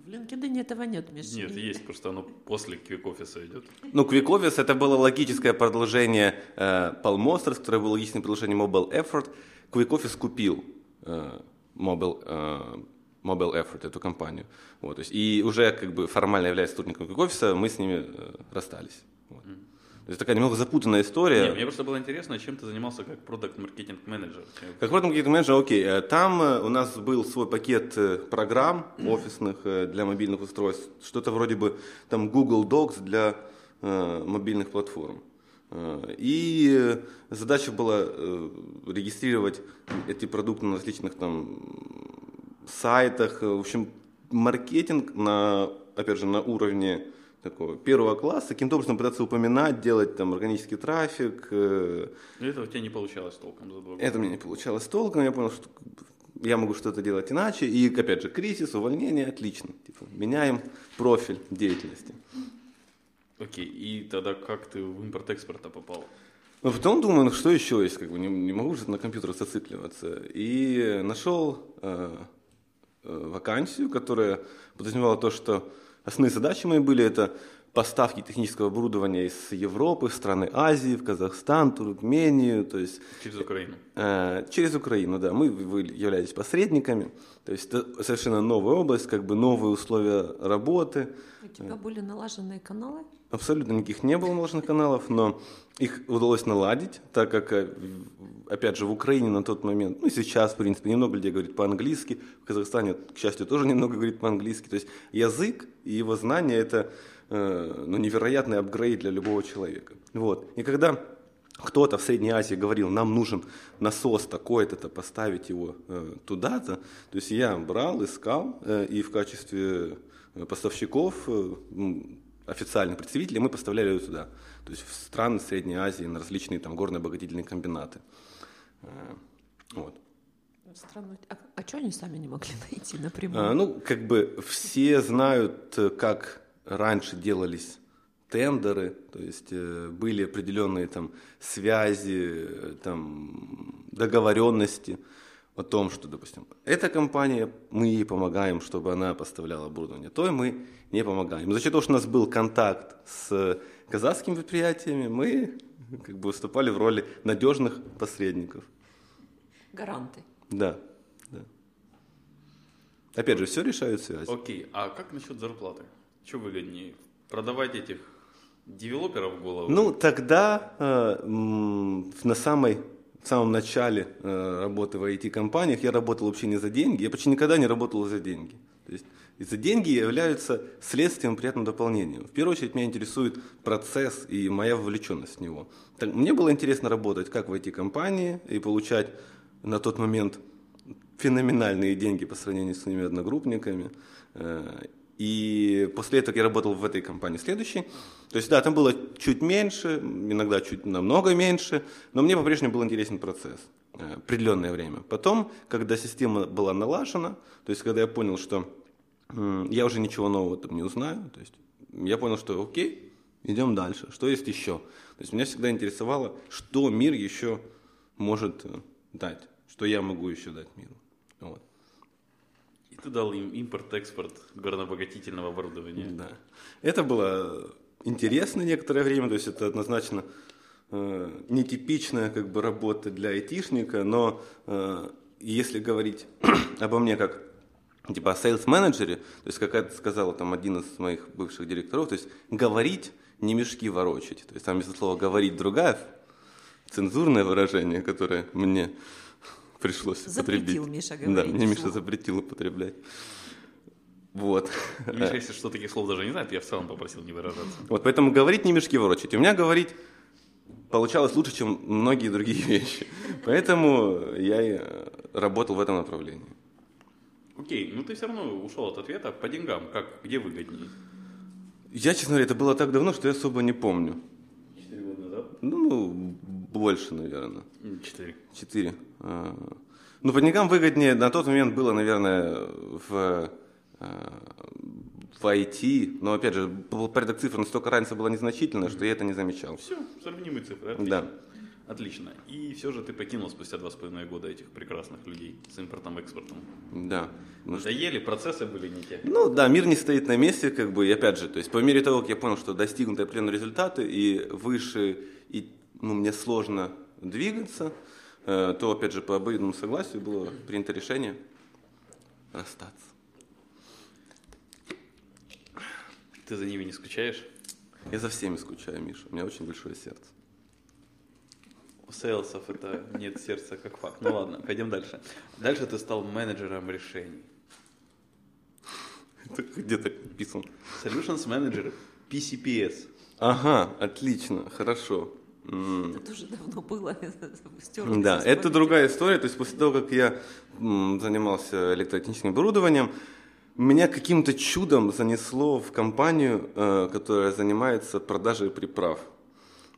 В 0.04 0.08
LinkedIn 0.08 0.60
этого 0.60 0.82
нет, 0.82 1.12
Миша. 1.12 1.37
Нет, 1.37 1.56
есть, 1.56 1.84
просто 1.84 2.10
оно 2.10 2.22
после 2.22 2.76
квик-офиса 2.76 3.44
идет. 3.46 3.64
Ну, 3.93 4.04
Quick 4.04 4.26
Office 4.26 4.60
это 4.60 4.75
было 4.75 4.96
логическое 4.96 5.52
продолжение 5.52 6.34
э, 6.56 6.94
Palmosters, 7.02 7.56
которое 7.56 7.78
было 7.78 7.93
логическим 7.93 8.22
продолжением 8.22 8.62
Mobile 8.62 8.90
Effort. 8.93 9.31
Office 9.72 10.16
купил 10.16 10.64
э, 11.02 11.40
Mobile, 11.75 12.22
э, 12.25 12.82
Mobile 13.22 13.54
Effort, 13.54 13.87
эту 13.87 14.00
компанию. 14.00 14.46
Вот, 14.81 14.96
то 14.96 15.00
есть, 15.00 15.12
и 15.12 15.43
уже 15.44 15.72
как 15.72 15.93
бы 15.94 16.06
формально 16.06 16.48
являясь 16.48 16.70
сотрудником 16.70 17.06
Quick 17.06 17.28
Office, 17.28 17.54
мы 17.54 17.69
с 17.69 17.78
ними 17.78 18.04
э, 18.06 18.34
расстались. 18.52 19.02
Вот. 19.28 19.43
То 19.43 19.50
есть 20.11 20.20
такая 20.20 20.37
немного 20.37 20.55
запутанная 20.55 21.03
история. 21.03 21.49
Не, 21.49 21.55
мне 21.55 21.62
просто 21.62 21.82
было 21.82 21.99
интересно, 21.99 22.38
чем 22.38 22.56
ты 22.56 22.67
занимался 22.67 23.03
как 23.03 23.19
продукт-маркетинг 23.25 23.99
менеджер. 24.06 24.44
Как 24.79 24.93
этом 24.93 25.11
какие-то 25.11 25.31
менеджер, 25.31 25.56
окей. 25.56 25.82
Э, 25.82 26.00
Там 26.00 26.41
э, 26.41 26.61
у 26.61 26.69
нас 26.69 26.97
был 26.97 27.25
свой 27.25 27.49
пакет 27.49 27.94
э, 27.99 28.19
программ 28.19 28.87
офисных 29.05 29.56
для 29.64 30.05
мобильных 30.05 30.41
устройств. 30.43 30.88
Что-то 31.03 31.32
вроде 31.32 31.56
бы 31.56 31.76
там 32.08 32.29
Google 32.31 32.64
Docs 32.64 33.03
для 33.03 33.35
мобильных 33.82 34.70
платформ. 34.70 35.23
И 36.17 37.03
задача 37.29 37.70
была 37.70 38.06
регистрировать 38.87 39.61
эти 40.08 40.25
продукты 40.25 40.64
на 40.64 40.76
различных 40.76 41.14
там 41.14 41.58
сайтах. 42.67 43.43
В 43.43 43.58
общем, 43.61 43.91
маркетинг 44.31 45.14
на, 45.14 45.70
опять 45.94 46.19
же, 46.19 46.26
на 46.26 46.41
уровне 46.41 47.06
такого 47.43 47.77
первого 47.77 48.15
класса, 48.15 48.49
каким-то 48.49 48.77
образом 48.77 48.99
пытаться 48.99 49.23
упоминать, 49.23 49.81
делать 49.81 50.17
там 50.17 50.33
органический 50.33 50.77
трафик, 50.77 51.49
э, 51.50 52.09
И 52.41 52.47
это 52.47 52.62
у 52.62 52.67
тебя 52.67 52.81
не 52.81 52.91
получалось 52.91 53.37
толком 53.37 53.71
за 53.71 53.81
два 53.81 53.93
года. 53.94 54.05
это 54.05 54.19
мне 54.19 54.31
не 54.31 54.37
получалось 54.37 54.87
толком, 54.87 55.23
я 55.23 55.33
понял, 55.33 55.50
что 55.50 55.69
я 56.43 56.56
могу 56.56 56.75
что-то 56.75 57.03
делать 57.03 57.33
иначе. 57.33 57.67
И, 57.67 57.88
опять 57.94 58.23
же, 58.23 58.29
кризис, 58.29 58.75
увольнение, 58.75 59.27
отлично. 59.27 59.71
Типа, 59.87 60.05
меняем 60.11 60.61
профиль 60.97 61.41
деятельности. 61.50 62.15
Окей, 63.39 63.67
и 63.67 64.09
тогда 64.09 64.35
как 64.35 64.67
ты 64.67 64.82
в 64.82 65.03
импорт-экспорта 65.05 65.69
попал? 65.69 66.05
Но 66.62 66.73
потом 66.73 67.00
думаю, 67.00 67.25
ну 67.25 67.31
что 67.31 67.50
еще 67.50 67.82
есть, 67.82 67.99
как 67.99 68.11
бы 68.11 68.19
не, 68.19 68.29
не 68.29 68.53
могу 68.53 68.75
же 68.75 68.91
на 68.91 68.99
компьютерах 68.99 69.37
зацикливаться. 69.37 70.23
И 70.35 71.00
нашел 71.03 71.62
э, 71.82 72.17
э, 73.05 73.29
вакансию, 73.29 73.91
которая 73.91 74.41
подразумевала 74.77 75.17
то, 75.19 75.31
что 75.31 75.71
основные 76.06 76.31
задачи 76.31 76.67
мои 76.67 76.79
были 76.79 77.05
это 77.05 77.37
поставки 77.75 78.23
технического 78.23 78.69
оборудования 78.69 79.26
из 79.26 79.53
Европы, 79.53 80.08
страны 80.08 80.49
Азии, 80.50 80.97
в 80.97 81.05
Казахстан, 81.05 81.73
Туркмению, 81.73 82.64
то 82.64 82.79
есть 82.79 83.03
Через 83.23 83.38
Украину. 83.38 83.75
Э, 83.94 84.47
Через 84.49 84.75
Украину, 84.75 85.19
да. 85.19 85.35
Мы 85.35 85.50
вы 85.50 85.82
являлись 85.82 86.32
посредниками. 86.32 87.11
То 87.44 87.53
есть 87.53 87.67
это 87.67 88.03
совершенно 88.03 88.41
новая 88.41 88.76
область, 88.76 89.06
как 89.06 89.26
бы 89.26 89.35
новые 89.35 89.73
условия 89.73 90.23
работы. 90.41 91.08
У 91.46 91.48
тебя 91.48 91.76
были 91.76 92.00
налаженные 92.00 92.60
каналы? 92.60 93.00
Абсолютно 93.31 93.72
никаких 93.72 94.02
не 94.02 94.19
было 94.19 94.32
налаженных 94.32 94.66
каналов, 94.66 95.08
но 95.08 95.40
их 95.78 96.02
удалось 96.08 96.46
наладить, 96.46 97.00
так 97.12 97.31
как, 97.31 97.52
э, 97.52 97.69
опять 98.48 98.76
же, 98.76 98.86
в 98.86 98.91
Украине 98.91 99.31
на 99.31 99.43
тот 99.43 99.65
момент, 99.65 99.98
ну 100.00 100.08
и 100.08 100.10
сейчас, 100.10 100.53
в 100.53 100.56
принципе, 100.56 100.91
немного 100.91 101.17
людей 101.17 101.31
говорит 101.31 101.56
по-английски, 101.56 102.20
в 102.43 102.46
Казахстане, 102.46 102.94
к 102.94 103.17
счастью, 103.17 103.46
тоже 103.46 103.67
немного 103.67 103.94
говорит 103.94 104.19
по-английски. 104.19 104.69
То 104.69 104.74
есть 104.74 104.86
язык 105.12 105.67
и 105.84 105.93
его 105.93 106.17
знание– 106.17 106.58
это 106.58 106.93
э, 107.31 107.84
ну, 107.86 107.96
невероятный 107.96 108.58
апгрейд 108.58 109.00
для 109.00 109.10
любого 109.10 109.43
человека. 109.43 109.94
Вот. 110.15 110.50
И 110.56 110.62
когда 110.62 110.98
кто-то 111.58 111.98
в 111.98 112.03
Средней 112.03 112.31
Азии 112.31 112.55
говорил, 112.55 112.91
нам 112.91 113.15
нужен 113.15 113.44
насос 113.81 114.26
такой-то, 114.26 114.88
поставить 114.88 115.48
его 115.48 115.76
э, 115.88 116.15
туда-то, 116.24 116.76
то 116.76 117.17
есть 117.17 117.31
я 117.31 117.56
брал, 117.56 118.05
искал, 118.05 118.58
э, 118.62 118.86
и 118.86 119.03
в 119.03 119.10
качестве 119.10 119.60
э, 119.62 119.96
поставщиков, 120.44 121.28
э, 121.28 121.55
официальных 122.46 122.98
представителей 122.98 123.40
мы 123.40 123.48
поставляли 123.48 123.88
его 123.88 123.98
туда, 123.98 124.28
то 124.64 124.70
есть 124.70 124.84
в 124.86 124.93
страны 124.93 125.40
Средней 125.40 125.76
Азии, 125.76 126.05
на 126.05 126.19
различные 126.19 126.60
там 126.60 126.76
горно-обогатительные 126.76 127.44
комбинаты. 127.44 128.00
Э, 128.82 129.14
Вот. 129.72 129.94
Страну... 130.74 131.16
А, 131.31 131.38
а 131.55 131.62
что 131.62 131.78
они 131.78 131.90
сами 131.90 132.19
не 132.19 132.28
могли 132.28 132.50
найти 132.70 132.98
напрямую? 132.98 133.50
А, 133.50 133.55
Ну, 133.55 133.81
как 133.81 134.06
бы 134.06 134.38
все 134.46 135.00
знают, 135.00 135.78
э, 135.78 135.88
как 135.90 136.43
раньше 136.66 137.16
делались 137.16 137.78
тендеры, 138.28 138.90
то 139.12 139.19
есть 139.19 139.48
э, 139.52 139.88
были 139.88 140.24
определенные 140.24 140.86
там 140.86 141.12
связи, 141.40 142.46
э, 142.48 142.74
там 142.82 143.86
договоренности 143.93 144.98
о 145.56 145.63
том, 145.63 145.91
что, 145.91 146.06
допустим, 146.08 146.46
эта 146.65 146.89
компания, 146.89 147.51
мы 147.70 147.86
ей 147.86 148.05
помогаем, 148.05 148.60
чтобы 148.60 148.93
она 148.93 149.15
поставляла 149.15 149.67
оборудование, 149.67 150.10
то 150.10 150.27
и 150.27 150.31
мы 150.31 150.67
не 150.93 151.03
помогаем. 151.03 151.53
За 151.53 151.60
счет 151.60 151.72
того, 151.72 151.82
что 151.82 151.93
у 151.93 151.94
нас 151.94 152.06
был 152.06 152.27
контакт 152.31 152.96
с 153.08 153.58
казахскими 153.89 154.34
предприятиями, 154.34 155.08
мы 155.08 155.58
как 156.05 156.19
бы 156.19 156.29
выступали 156.29 156.70
в 156.70 156.77
роли 156.79 157.05
надежных 157.25 157.82
посредников. 157.98 158.65
Гаранты. 159.72 160.22
Да, 160.51 160.79
да. 161.31 161.41
Опять 163.15 163.39
же, 163.39 163.46
все 163.46 163.63
решают 163.63 164.03
связи. 164.03 164.31
Окей, 164.31 164.67
а 164.72 164.91
как 164.91 165.13
насчет 165.13 165.39
зарплаты? 165.39 165.82
Что 166.25 166.39
выгоднее? 166.39 166.94
Продавать 167.31 167.75
этих 167.75 167.98
девелоперов 168.67 169.34
в 169.34 169.43
голову? 169.43 169.70
Ну, 169.70 169.93
тогда 169.93 170.75
э, 170.79 171.17
м, 171.22 172.13
на 172.25 172.34
самой, 172.34 172.79
в 173.27 173.29
самом 173.29 173.51
начале 173.51 174.06
э, 174.23 174.61
работы 174.61 174.99
в 174.99 175.05
IT-компаниях 175.05 175.83
я 175.83 175.91
работал 175.91 176.29
вообще 176.29 176.47
не 176.47 176.59
за 176.59 176.71
деньги. 176.71 177.03
Я 177.03 177.11
почти 177.11 177.29
никогда 177.29 177.59
не 177.59 177.67
работал 177.67 178.05
за 178.05 178.21
деньги. 178.21 178.55
То 178.87 178.93
есть 178.93 179.05
за 179.41 179.56
деньги 179.56 179.91
являются 179.91 180.63
следствием 180.81 181.35
приятным 181.35 181.65
дополнением. 181.65 182.27
В 182.27 182.31
первую 182.31 182.53
очередь 182.53 182.77
меня 182.77 182.85
интересует 182.85 183.43
процесс 183.65 184.27
и 184.29 184.49
моя 184.49 184.77
вовлеченность 184.77 185.39
в 185.39 185.41
него. 185.41 185.67
Так, 185.99 186.15
мне 186.15 186.33
было 186.33 186.53
интересно 186.53 186.89
работать 186.89 187.29
как 187.29 187.49
в 187.49 187.53
IT-компании 187.53 188.39
и 188.49 188.61
получать 188.61 189.09
на 189.65 189.81
тот 189.81 189.99
момент 189.99 190.39
феноменальные 191.19 191.97
деньги 191.97 192.25
по 192.27 192.37
сравнению 192.37 192.77
с 192.77 192.83
своими 192.83 193.06
одногруппниками. 193.06 193.91
Э, 194.35 194.85
и 195.19 195.91
после 195.96 196.19
этого 196.19 196.37
я 196.37 196.43
работал 196.43 196.75
в 196.75 196.85
этой 196.85 197.01
компании 197.01 197.39
следующей. 197.39 197.82
То 198.31 198.37
есть, 198.37 198.51
да, 198.51 198.61
там 198.61 198.75
было 198.75 198.94
чуть 199.19 199.43
меньше, 199.43 199.99
иногда 200.03 200.61
чуть 200.61 200.85
намного 200.85 201.35
меньше, 201.35 201.85
но 202.13 202.23
мне 202.23 202.37
по-прежнему 202.37 202.73
был 202.73 202.85
интересен 202.85 203.19
процесс 203.19 203.61
э, 203.94 204.15
определенное 204.15 204.73
время. 204.73 205.01
Потом, 205.08 205.51
когда 205.69 205.96
система 205.96 206.46
была 206.46 206.75
налажена, 206.75 207.37
то 207.65 207.70
есть, 207.70 207.82
когда 207.82 208.03
я 208.03 208.06
понял, 208.06 208.37
что 208.37 208.69
я 209.70 209.85
уже 209.85 210.01
ничего 210.01 210.29
нового 210.29 210.56
там 210.56 210.77
не 210.77 210.82
узнаю. 210.82 211.31
То 211.31 211.41
есть 211.41 211.55
я 211.93 212.17
понял, 212.19 212.39
что 212.39 212.63
окей, 212.63 213.13
идем 213.43 213.75
дальше. 213.75 214.11
Что 214.13 214.29
есть 214.29 214.46
еще? 214.46 214.79
То 214.79 215.23
есть 215.23 215.32
меня 215.32 215.44
всегда 215.44 215.70
интересовало, 215.70 216.37
что 216.49 216.89
мир 216.91 217.13
еще 217.13 217.61
может 218.17 218.65
э, 218.65 218.81
дать, 219.13 219.49
что 219.69 219.85
я 219.85 220.03
могу 220.03 220.29
еще 220.29 220.51
дать 220.51 220.69
миру. 220.77 220.94
Вот. 221.41 221.63
Ты 223.06 223.13
дал 223.13 223.32
им 223.32 223.51
импорт-экспорт 223.51 224.32
горнообогатительного 224.56 225.51
оборудования. 225.51 226.08
Да. 226.10 226.29
Это 226.82 227.05
было 227.05 227.72
интересно 228.03 228.63
некоторое 228.63 229.05
время, 229.05 229.29
то 229.29 229.34
есть 229.34 229.46
это 229.46 229.69
однозначно 229.69 230.25
э, 230.91 231.31
нетипичная 231.48 232.31
как 232.31 232.51
бы 232.51 232.63
работа 232.63 233.13
для 233.13 233.29
айтишника, 233.29 234.03
но 234.03 234.43
э, 234.67 235.08
если 235.39 235.79
говорить 235.79 236.27
обо 236.81 236.98
мне 236.98 237.17
как 237.17 237.41
типа 238.13 238.32
о 238.32 238.34
sales-менеджере, 238.34 239.15
то 239.15 239.46
есть, 239.46 239.60
как 239.60 239.77
это 239.77 239.96
сказал 239.96 240.36
там 240.36 240.53
один 240.53 240.79
из 240.79 240.98
моих 240.98 241.29
бывших 241.29 241.69
директоров, 241.69 242.08
то 242.08 242.15
есть 242.15 242.27
говорить, 242.51 243.13
не 243.41 243.55
мешки 243.55 243.89
ворочать. 243.89 244.44
То 244.48 244.55
есть 244.55 244.67
там 244.67 244.75
вместо 244.75 244.98
слова 244.98 245.17
говорить 245.17 245.56
другая 245.56 245.96
цензурное 246.91 247.44
выражение, 247.44 248.03
которое 248.03 248.46
мне 248.53 248.91
пришлось 249.81 250.25
запретил 250.25 250.83
употребить. 250.83 251.05
Миша 251.05 251.17
говорить. 251.17 251.37
Да, 251.37 251.45
мне 251.45 251.67
Миша 251.67 251.91
запретил 251.91 252.39
употреблять. 252.39 252.95
Вот. 254.33 254.71
Миша, 255.06 255.35
если 255.35 255.53
что 255.53 255.71
таких 255.71 255.91
слов 255.91 256.09
даже 256.09 256.25
не 256.25 256.33
знает, 256.33 256.53
я 256.53 256.61
в 256.61 256.65
целом 256.65 256.89
попросил 256.89 257.23
не 257.23 257.33
выражаться. 257.33 257.79
Вот 257.89 258.03
поэтому 258.03 258.33
говорить 258.33 258.65
не 258.65 258.73
мешки 258.73 258.99
ворочать. 258.99 259.35
У 259.35 259.39
меня 259.39 259.55
говорить 259.55 259.89
получалось 260.91 261.35
лучше, 261.35 261.55
чем 261.55 261.81
многие 261.87 262.29
другие 262.29 262.63
вещи. 262.67 263.06
Поэтому 263.45 264.35
я 264.37 264.63
и 264.63 264.81
работал 265.33 265.77
в 265.77 265.81
этом 265.81 265.97
направлении. 265.97 266.47
Окей, 267.59 267.93
ну 267.95 268.03
ты 268.03 268.15
все 268.15 268.27
равно 268.27 268.43
ушел 268.63 268.85
от 268.87 268.99
ответа. 268.99 269.33
По 269.33 269.49
деньгам, 269.49 269.85
как, 269.93 270.06
где 270.23 270.39
выгоднее? 270.39 270.91
Я, 271.93 272.13
честно 272.13 272.31
говоря, 272.31 272.45
это 272.45 272.55
было 272.55 272.75
так 272.75 272.93
давно, 272.93 273.13
что 273.13 273.29
я 273.29 273.33
особо 273.33 273.63
не 273.63 273.73
помню. 273.73 274.21
Четыре 274.77 275.03
года 275.03 275.23
назад? 275.23 275.63
Ну 275.63 276.37
больше, 276.79 277.15
наверное. 277.15 277.63
Четыре. 278.03 278.37
Четыре. 278.55 278.95
А, 279.21 279.56
ну, 280.23 280.33
по 280.33 280.41
деньгам 280.41 280.69
выгоднее 280.69 281.15
на 281.15 281.31
тот 281.31 281.47
момент 281.47 281.75
было, 281.75 281.93
наверное, 281.93 282.67
в, 283.09 283.51
а, 284.01 284.43
в 285.41 285.45
IT, 285.45 286.19
но, 286.21 286.35
опять 286.35 286.55
же, 286.55 286.69
порядок 286.69 287.39
цифр 287.39 287.59
настолько 287.59 287.91
разница 287.91 288.15
была 288.15 288.31
незначительная, 288.31 288.89
что 288.89 289.05
я 289.05 289.13
это 289.13 289.25
не 289.25 289.33
замечал. 289.33 289.77
Все, 289.77 289.99
сравнимые 290.23 290.65
цифры, 290.65 290.93
отлично. 290.93 291.23
Да. 291.23 291.31
Отлично. 291.87 292.33
И 292.49 292.75
все 292.75 292.91
же 292.91 293.03
ты 293.03 293.13
покинул 293.13 293.49
спустя 293.49 293.79
два 293.79 293.91
с 293.91 293.95
половиной 293.95 294.27
года 294.27 294.49
этих 294.49 294.67
прекрасных 294.71 295.25
людей 295.25 295.56
с 295.73 295.79
импортом-экспортом. 295.79 296.59
Да. 296.93 297.29
Ну, 297.65 297.79
процессы 298.25 298.67
были 298.67 298.89
не 298.89 299.03
те. 299.03 299.21
Ну 299.23 299.49
да, 299.49 299.69
мир 299.69 299.87
не 299.87 299.95
стоит 299.95 300.27
на 300.27 300.37
месте, 300.37 300.71
как 300.71 300.93
бы, 300.93 301.06
и 301.06 301.13
опять 301.13 301.39
же, 301.39 301.49
то 301.49 301.59
есть 301.59 301.71
по 301.71 301.79
мере 301.79 302.01
того, 302.01 302.21
как 302.21 302.31
я 302.31 302.37
понял, 302.37 302.56
что 302.56 302.75
достигнуты 302.75 303.23
определенные 303.23 303.53
результаты, 303.53 304.05
и 304.05 304.49
выше, 304.51 305.19
и 305.49 305.69
ну, 306.00 306.15
мне 306.15 306.32
сложно 306.32 306.93
двигаться, 307.20 307.93
э, 308.44 308.74
то, 308.79 308.91
опять 308.91 309.12
же, 309.12 309.22
по 309.22 309.36
обоюдному 309.36 309.72
согласию 309.72 310.20
было 310.20 310.46
принято 310.67 310.93
решение 310.93 311.36
расстаться. 312.53 313.06
Ты 316.46 316.56
за 316.56 316.65
ними 316.65 316.84
не 316.84 316.93
скучаешь? 316.93 317.44
Я 318.12 318.19
за 318.19 318.29
всеми 318.29 318.56
скучаю, 318.56 319.03
Миша, 319.03 319.26
у 319.29 319.34
меня 319.34 319.44
очень 319.44 319.67
большое 319.67 319.96
сердце. 319.96 320.22
У 322.06 322.12
сейлсов 322.12 322.70
это 322.70 323.05
нет 323.15 323.41
сердца 323.41 323.76
как 323.76 323.98
факт. 323.98 324.19
Ну 324.20 324.32
ладно, 324.32 324.60
пойдем 324.60 324.91
дальше. 324.91 325.20
Дальше 325.58 325.86
ты 325.86 325.98
стал 325.98 326.22
менеджером 326.22 326.88
решений. 326.88 327.43
Это 329.44 329.62
где-то 329.62 330.05
написан. 330.05 330.65
Solutions 331.03 331.46
Manager 331.48 331.93
PCPS. 332.31 333.08
Ага, 333.38 333.93
отлично, 333.98 334.70
хорошо. 334.70 335.34
Это 335.67 336.20
тоже 336.20 336.46
давно 336.46 336.81
было. 336.81 337.17
стерлось 337.82 338.23
Да, 338.23 338.41
это 338.44 338.70
другая 338.70 339.06
история. 339.08 339.39
То 339.39 339.44
есть 339.44 339.56
после 339.56 339.79
того, 339.79 340.01
как 340.01 340.13
я 340.13 340.37
занимался 340.79 341.94
электротехническим 341.94 342.51
оборудованием, 342.51 343.11
меня 343.77 344.08
каким-то 344.08 344.55
чудом 344.55 345.13
занесло 345.13 345.79
в 345.81 345.93
компанию, 345.93 346.70
э, 346.75 347.08
которая 347.13 347.53
занимается 347.53 348.20
продажей 348.20 348.70
приправ. 348.70 349.20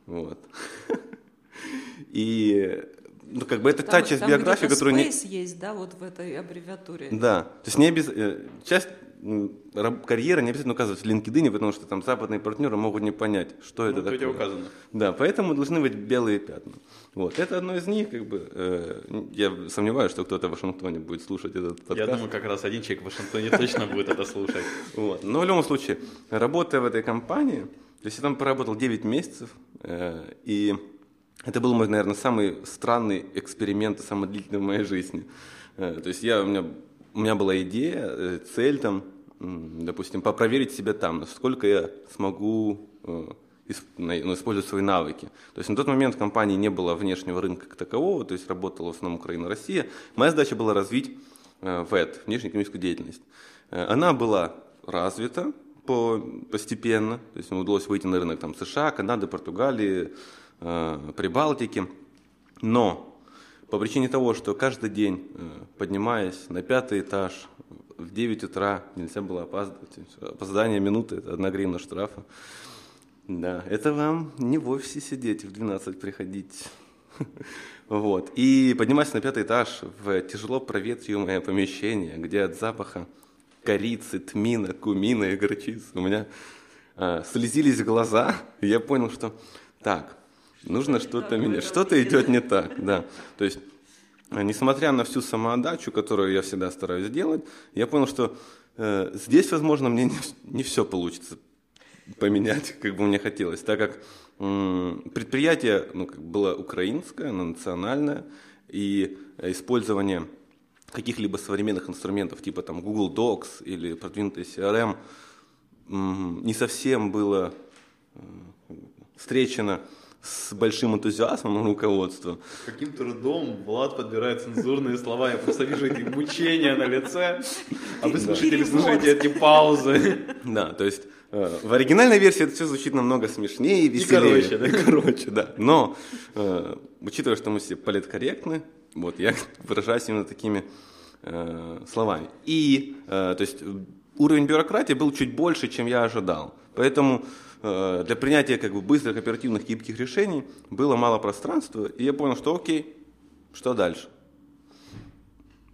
Вот. 0.05 0.39
И 2.11 2.83
ну, 3.31 3.45
как 3.45 3.61
бы 3.61 3.69
это 3.69 3.83
та 3.83 3.91
Там- 3.91 4.05
часть 4.05 4.19
там 4.21 4.29
биографии, 4.29 4.67
которую 4.67 4.95
не, 4.95 5.09
Space 5.09 5.27
есть, 5.27 5.59
да, 5.59 5.73
вот 5.73 5.93
в 5.93 6.03
этой 6.03 6.37
аббревиатуре. 6.37 7.09
да, 7.11 7.43
то 7.43 7.67
есть 7.67 7.77
не 7.77 7.87
обяз... 7.87 8.07
э, 8.09 8.47
часть 8.65 8.89
м, 9.21 9.51
раб- 9.73 10.05
карьеры 10.05 10.41
не 10.41 10.49
обязательно 10.49 10.73
указывать 10.73 11.01
в 11.01 11.05
LinkedIn, 11.05 11.51
потому 11.51 11.71
что 11.71 11.85
там 11.85 12.01
западные 12.03 12.39
партнеры 12.39 12.77
могут 12.77 13.01
не 13.03 13.11
понять, 13.11 13.55
что 13.61 13.85
это 13.85 14.01
Ну, 14.01 14.07
это 14.07 14.15
у 14.15 14.17
такое. 14.19 14.35
указано. 14.35 14.65
Да, 14.93 15.11
поэтому 15.13 15.53
должны 15.55 15.79
быть 15.81 15.93
белые 15.95 16.39
пятна. 16.39 16.73
Вот, 17.15 17.37
это 17.39 17.57
одно 17.57 17.75
из 17.75 17.87
них, 17.87 18.09
как 18.09 18.25
бы, 18.27 18.47
э, 18.51 19.01
я 19.33 19.69
сомневаюсь, 19.69 20.11
что 20.11 20.23
кто-то 20.25 20.47
в 20.47 20.51
Вашингтоне 20.51 20.99
будет 20.99 21.21
слушать 21.23 21.55
этот 21.55 21.79
Я 21.79 21.85
подкаст. 21.85 22.11
думаю, 22.11 22.29
как 22.29 22.43
раз 22.45 22.63
один 22.63 22.81
человек 22.81 23.01
в 23.01 23.05
Вашингтоне 23.05 23.49
точно 23.49 23.85
будет 23.87 24.09
это 24.09 24.25
слушать. 24.25 24.63
Вот. 24.95 25.23
Но 25.23 25.39
в 25.39 25.45
любом 25.45 25.63
случае, 25.63 25.97
работая 26.29 26.81
в 26.81 26.85
этой 26.85 27.03
компании, 27.03 27.61
то 28.01 28.05
есть 28.05 28.17
я 28.17 28.21
там 28.21 28.35
проработал 28.35 28.75
9 28.75 29.03
месяцев, 29.03 29.49
э, 29.83 30.23
и 30.45 30.75
это 31.45 31.59
был 31.61 31.73
мой, 31.73 31.87
наверное, 31.87 32.15
самый 32.15 32.57
странный 32.65 33.25
эксперимент 33.33 33.99
самый 34.01 34.27
длительный 34.29 34.59
в 34.59 34.63
моей 34.63 34.83
жизни. 34.83 35.23
Э, 35.77 35.99
то 36.01 36.09
есть 36.09 36.23
я, 36.23 36.41
у, 36.41 36.45
меня, 36.45 36.65
у 37.13 37.19
меня 37.19 37.35
была 37.35 37.61
идея, 37.61 38.05
э, 38.07 38.39
цель 38.55 38.79
там, 38.79 39.03
допустим, 39.39 40.21
попроверить 40.21 40.71
себя 40.71 40.93
там, 40.93 41.19
насколько 41.19 41.67
я 41.67 41.89
смогу 42.13 42.89
э, 43.03 43.27
ну, 43.97 44.33
использовать 44.33 44.67
свои 44.67 44.81
навыки. 44.81 45.29
То 45.53 45.59
есть 45.59 45.69
на 45.69 45.75
тот 45.75 45.87
момент 45.87 46.15
в 46.15 46.17
компании 46.17 46.55
не 46.55 46.69
было 46.69 46.95
внешнего 46.95 47.41
рынка 47.41 47.67
как 47.67 47.75
такового, 47.75 48.25
то 48.25 48.33
есть 48.33 48.47
работала 48.47 48.87
в 48.87 48.95
основном 48.95 49.19
Украина, 49.19 49.47
Россия. 49.47 49.87
Моя 50.15 50.31
задача 50.31 50.55
была 50.55 50.73
развить 50.73 51.17
э, 51.61 51.85
ВЭД, 51.89 52.23
внешнеэкономическую 52.25 52.81
деятельность. 52.81 53.21
Э, 53.71 53.85
Она 53.85 54.13
была 54.13 54.55
развита 54.85 55.51
по, 55.85 56.19
постепенно, 56.51 57.17
то 57.33 57.37
есть 57.37 57.51
удалось 57.51 57.87
выйти 57.87 58.07
на 58.07 58.19
рынок 58.19 58.39
там, 58.39 58.55
США, 58.55 58.91
Канады, 58.91 59.27
Португалии, 59.27 60.13
Прибалтики. 60.59 61.87
Но 62.61 63.08
по 63.69 63.79
причине 63.79 64.09
того, 64.09 64.33
что 64.33 64.53
каждый 64.53 64.89
день, 64.89 65.27
э, 65.35 65.61
поднимаясь 65.77 66.49
на 66.49 66.61
пятый 66.61 67.01
этаж 67.01 67.47
в 67.97 68.13
9 68.13 68.43
утра, 68.43 68.83
нельзя 68.95 69.21
было 69.21 69.43
опаздывать. 69.43 69.97
Опоздание 70.21 70.79
минуты– 70.79 71.15
это 71.17 71.33
одна 71.33 71.51
гривна 71.51 71.79
штрафа. 71.79 72.23
Да, 73.27 73.63
это 73.69 73.93
вам 73.93 74.31
не 74.39 74.57
в 74.57 74.69
офисе 74.69 75.01
сидеть, 75.01 75.45
в 75.45 75.51
12 75.51 75.99
приходить. 75.99 76.65
Вот. 77.89 78.31
И 78.35 78.75
поднимаясь 78.77 79.13
на 79.13 79.19
пятый 79.19 79.41
этаж 79.41 79.81
в 80.03 80.21
тяжело 80.21 80.59
проветриваемое 80.59 81.41
помещение, 81.41 82.17
где 82.17 82.43
от 82.43 82.59
запаха 82.59 83.07
корицы, 83.63 84.19
тмина, 84.19 84.73
кумина 84.73 85.23
и 85.23 85.35
горчицы 85.35 85.87
у 85.95 86.01
меня 86.01 86.27
а, 86.95 87.23
слезились 87.23 87.81
глаза, 87.81 88.35
я 88.61 88.79
понял, 88.79 89.09
что 89.09 89.33
так, 89.81 90.18
нужно 90.63 90.99
что-то 90.99 91.37
менять, 91.37 91.63
что-то 91.63 92.01
идет 92.01 92.27
не 92.27 92.41
так, 92.41 92.83
да. 92.83 93.05
То 93.37 93.45
есть, 93.45 93.59
а, 94.29 94.43
несмотря 94.43 94.91
на 94.91 95.03
всю 95.03 95.21
самоотдачу, 95.21 95.91
которую 95.91 96.33
я 96.33 96.41
всегда 96.41 96.71
стараюсь 96.71 97.09
делать, 97.09 97.43
я 97.73 97.87
понял, 97.87 98.07
что 98.07 98.37
э, 98.77 99.11
здесь, 99.13 99.51
возможно, 99.51 99.89
мне 99.89 100.05
не, 100.05 100.17
не 100.43 100.63
все 100.63 100.85
получится 100.85 101.37
поменять, 102.17 102.75
как 102.79 102.95
бы 102.95 103.03
мне 103.03 103.19
хотелось, 103.19 103.61
так 103.61 103.79
как 103.79 103.99
м, 104.39 105.03
предприятие 105.13 105.87
ну, 105.93 106.05
как 106.05 106.17
бы 106.19 106.31
было 106.31 106.55
украинское, 106.55 107.29
оно 107.29 107.45
национальное, 107.45 108.25
и 108.67 109.17
использование 109.41 110.27
каких-либо 110.91 111.37
современных 111.37 111.89
инструментов, 111.89 112.41
типа 112.41 112.61
там 112.61 112.81
Google 112.81 113.13
Docs 113.13 113.63
или 113.63 113.93
продвинутый 113.93 114.43
CRM, 114.43 114.97
м, 115.87 116.43
не 116.43 116.53
совсем 116.53 117.11
было 117.11 117.53
э, 118.15 118.19
встречено 119.15 119.81
с 120.21 120.53
большим 120.53 120.95
энтузиазмом 120.95 121.65
руководство. 121.65 122.39
Каким 122.65 122.91
трудом 122.91 123.63
Влад 123.63 123.95
подбирает 123.95 124.41
цензурные 124.41 124.97
слова. 124.97 125.31
Я 125.31 125.37
просто 125.37 125.63
вижу 125.63 125.85
эти 125.85 126.01
мучения 126.01 126.75
на 126.75 126.85
лице. 126.85 127.41
А 128.01 128.07
вы 128.07 128.19
слушатели 128.19 128.63
слушаете 128.63 129.13
эти 129.13 129.27
паузы. 129.27 130.19
Да, 130.43 130.73
то 130.73 130.83
есть 130.83 131.03
э, 131.31 131.59
в 131.63 131.73
оригинальной 131.73 132.19
версии 132.19 132.43
это 132.43 132.53
все 132.53 132.65
звучит 132.65 132.93
намного 132.93 133.27
смешнее 133.27 133.83
и 133.83 133.87
веселее. 133.87 134.41
короче, 134.41 134.57
да? 134.57 134.67
И 134.79 134.83
короче, 134.83 135.31
да. 135.31 135.53
Но, 135.57 135.95
э, 136.35 136.75
учитывая, 136.99 137.37
что 137.37 137.49
мы 137.49 137.59
все 137.59 137.77
политкорректны, 137.77 138.61
вот, 138.95 139.19
я 139.19 139.33
выражаюсь 139.63 140.09
именно 140.09 140.25
такими 140.25 140.65
э, 141.23 141.79
словами. 141.89 142.29
И, 142.45 142.97
э, 143.07 143.35
то 143.37 143.41
есть, 143.41 143.63
уровень 144.17 144.45
бюрократии 144.45 144.93
был 144.93 145.11
чуть 145.13 145.33
больше, 145.33 145.69
чем 145.69 145.87
я 145.87 146.03
ожидал. 146.03 146.55
Поэтому 146.75 147.25
для 147.61 148.15
принятия 148.15 148.57
как 148.57 148.73
бы 148.73 148.81
быстрых, 148.81 149.17
оперативных, 149.17 149.65
гибких 149.65 149.99
решений 149.99 150.43
было 150.69 150.95
мало 150.95 151.19
пространства, 151.19 151.87
и 151.87 152.03
я 152.03 152.13
понял, 152.13 152.37
что 152.37 152.55
окей, 152.55 152.95
что 153.53 153.73
дальше? 153.73 154.09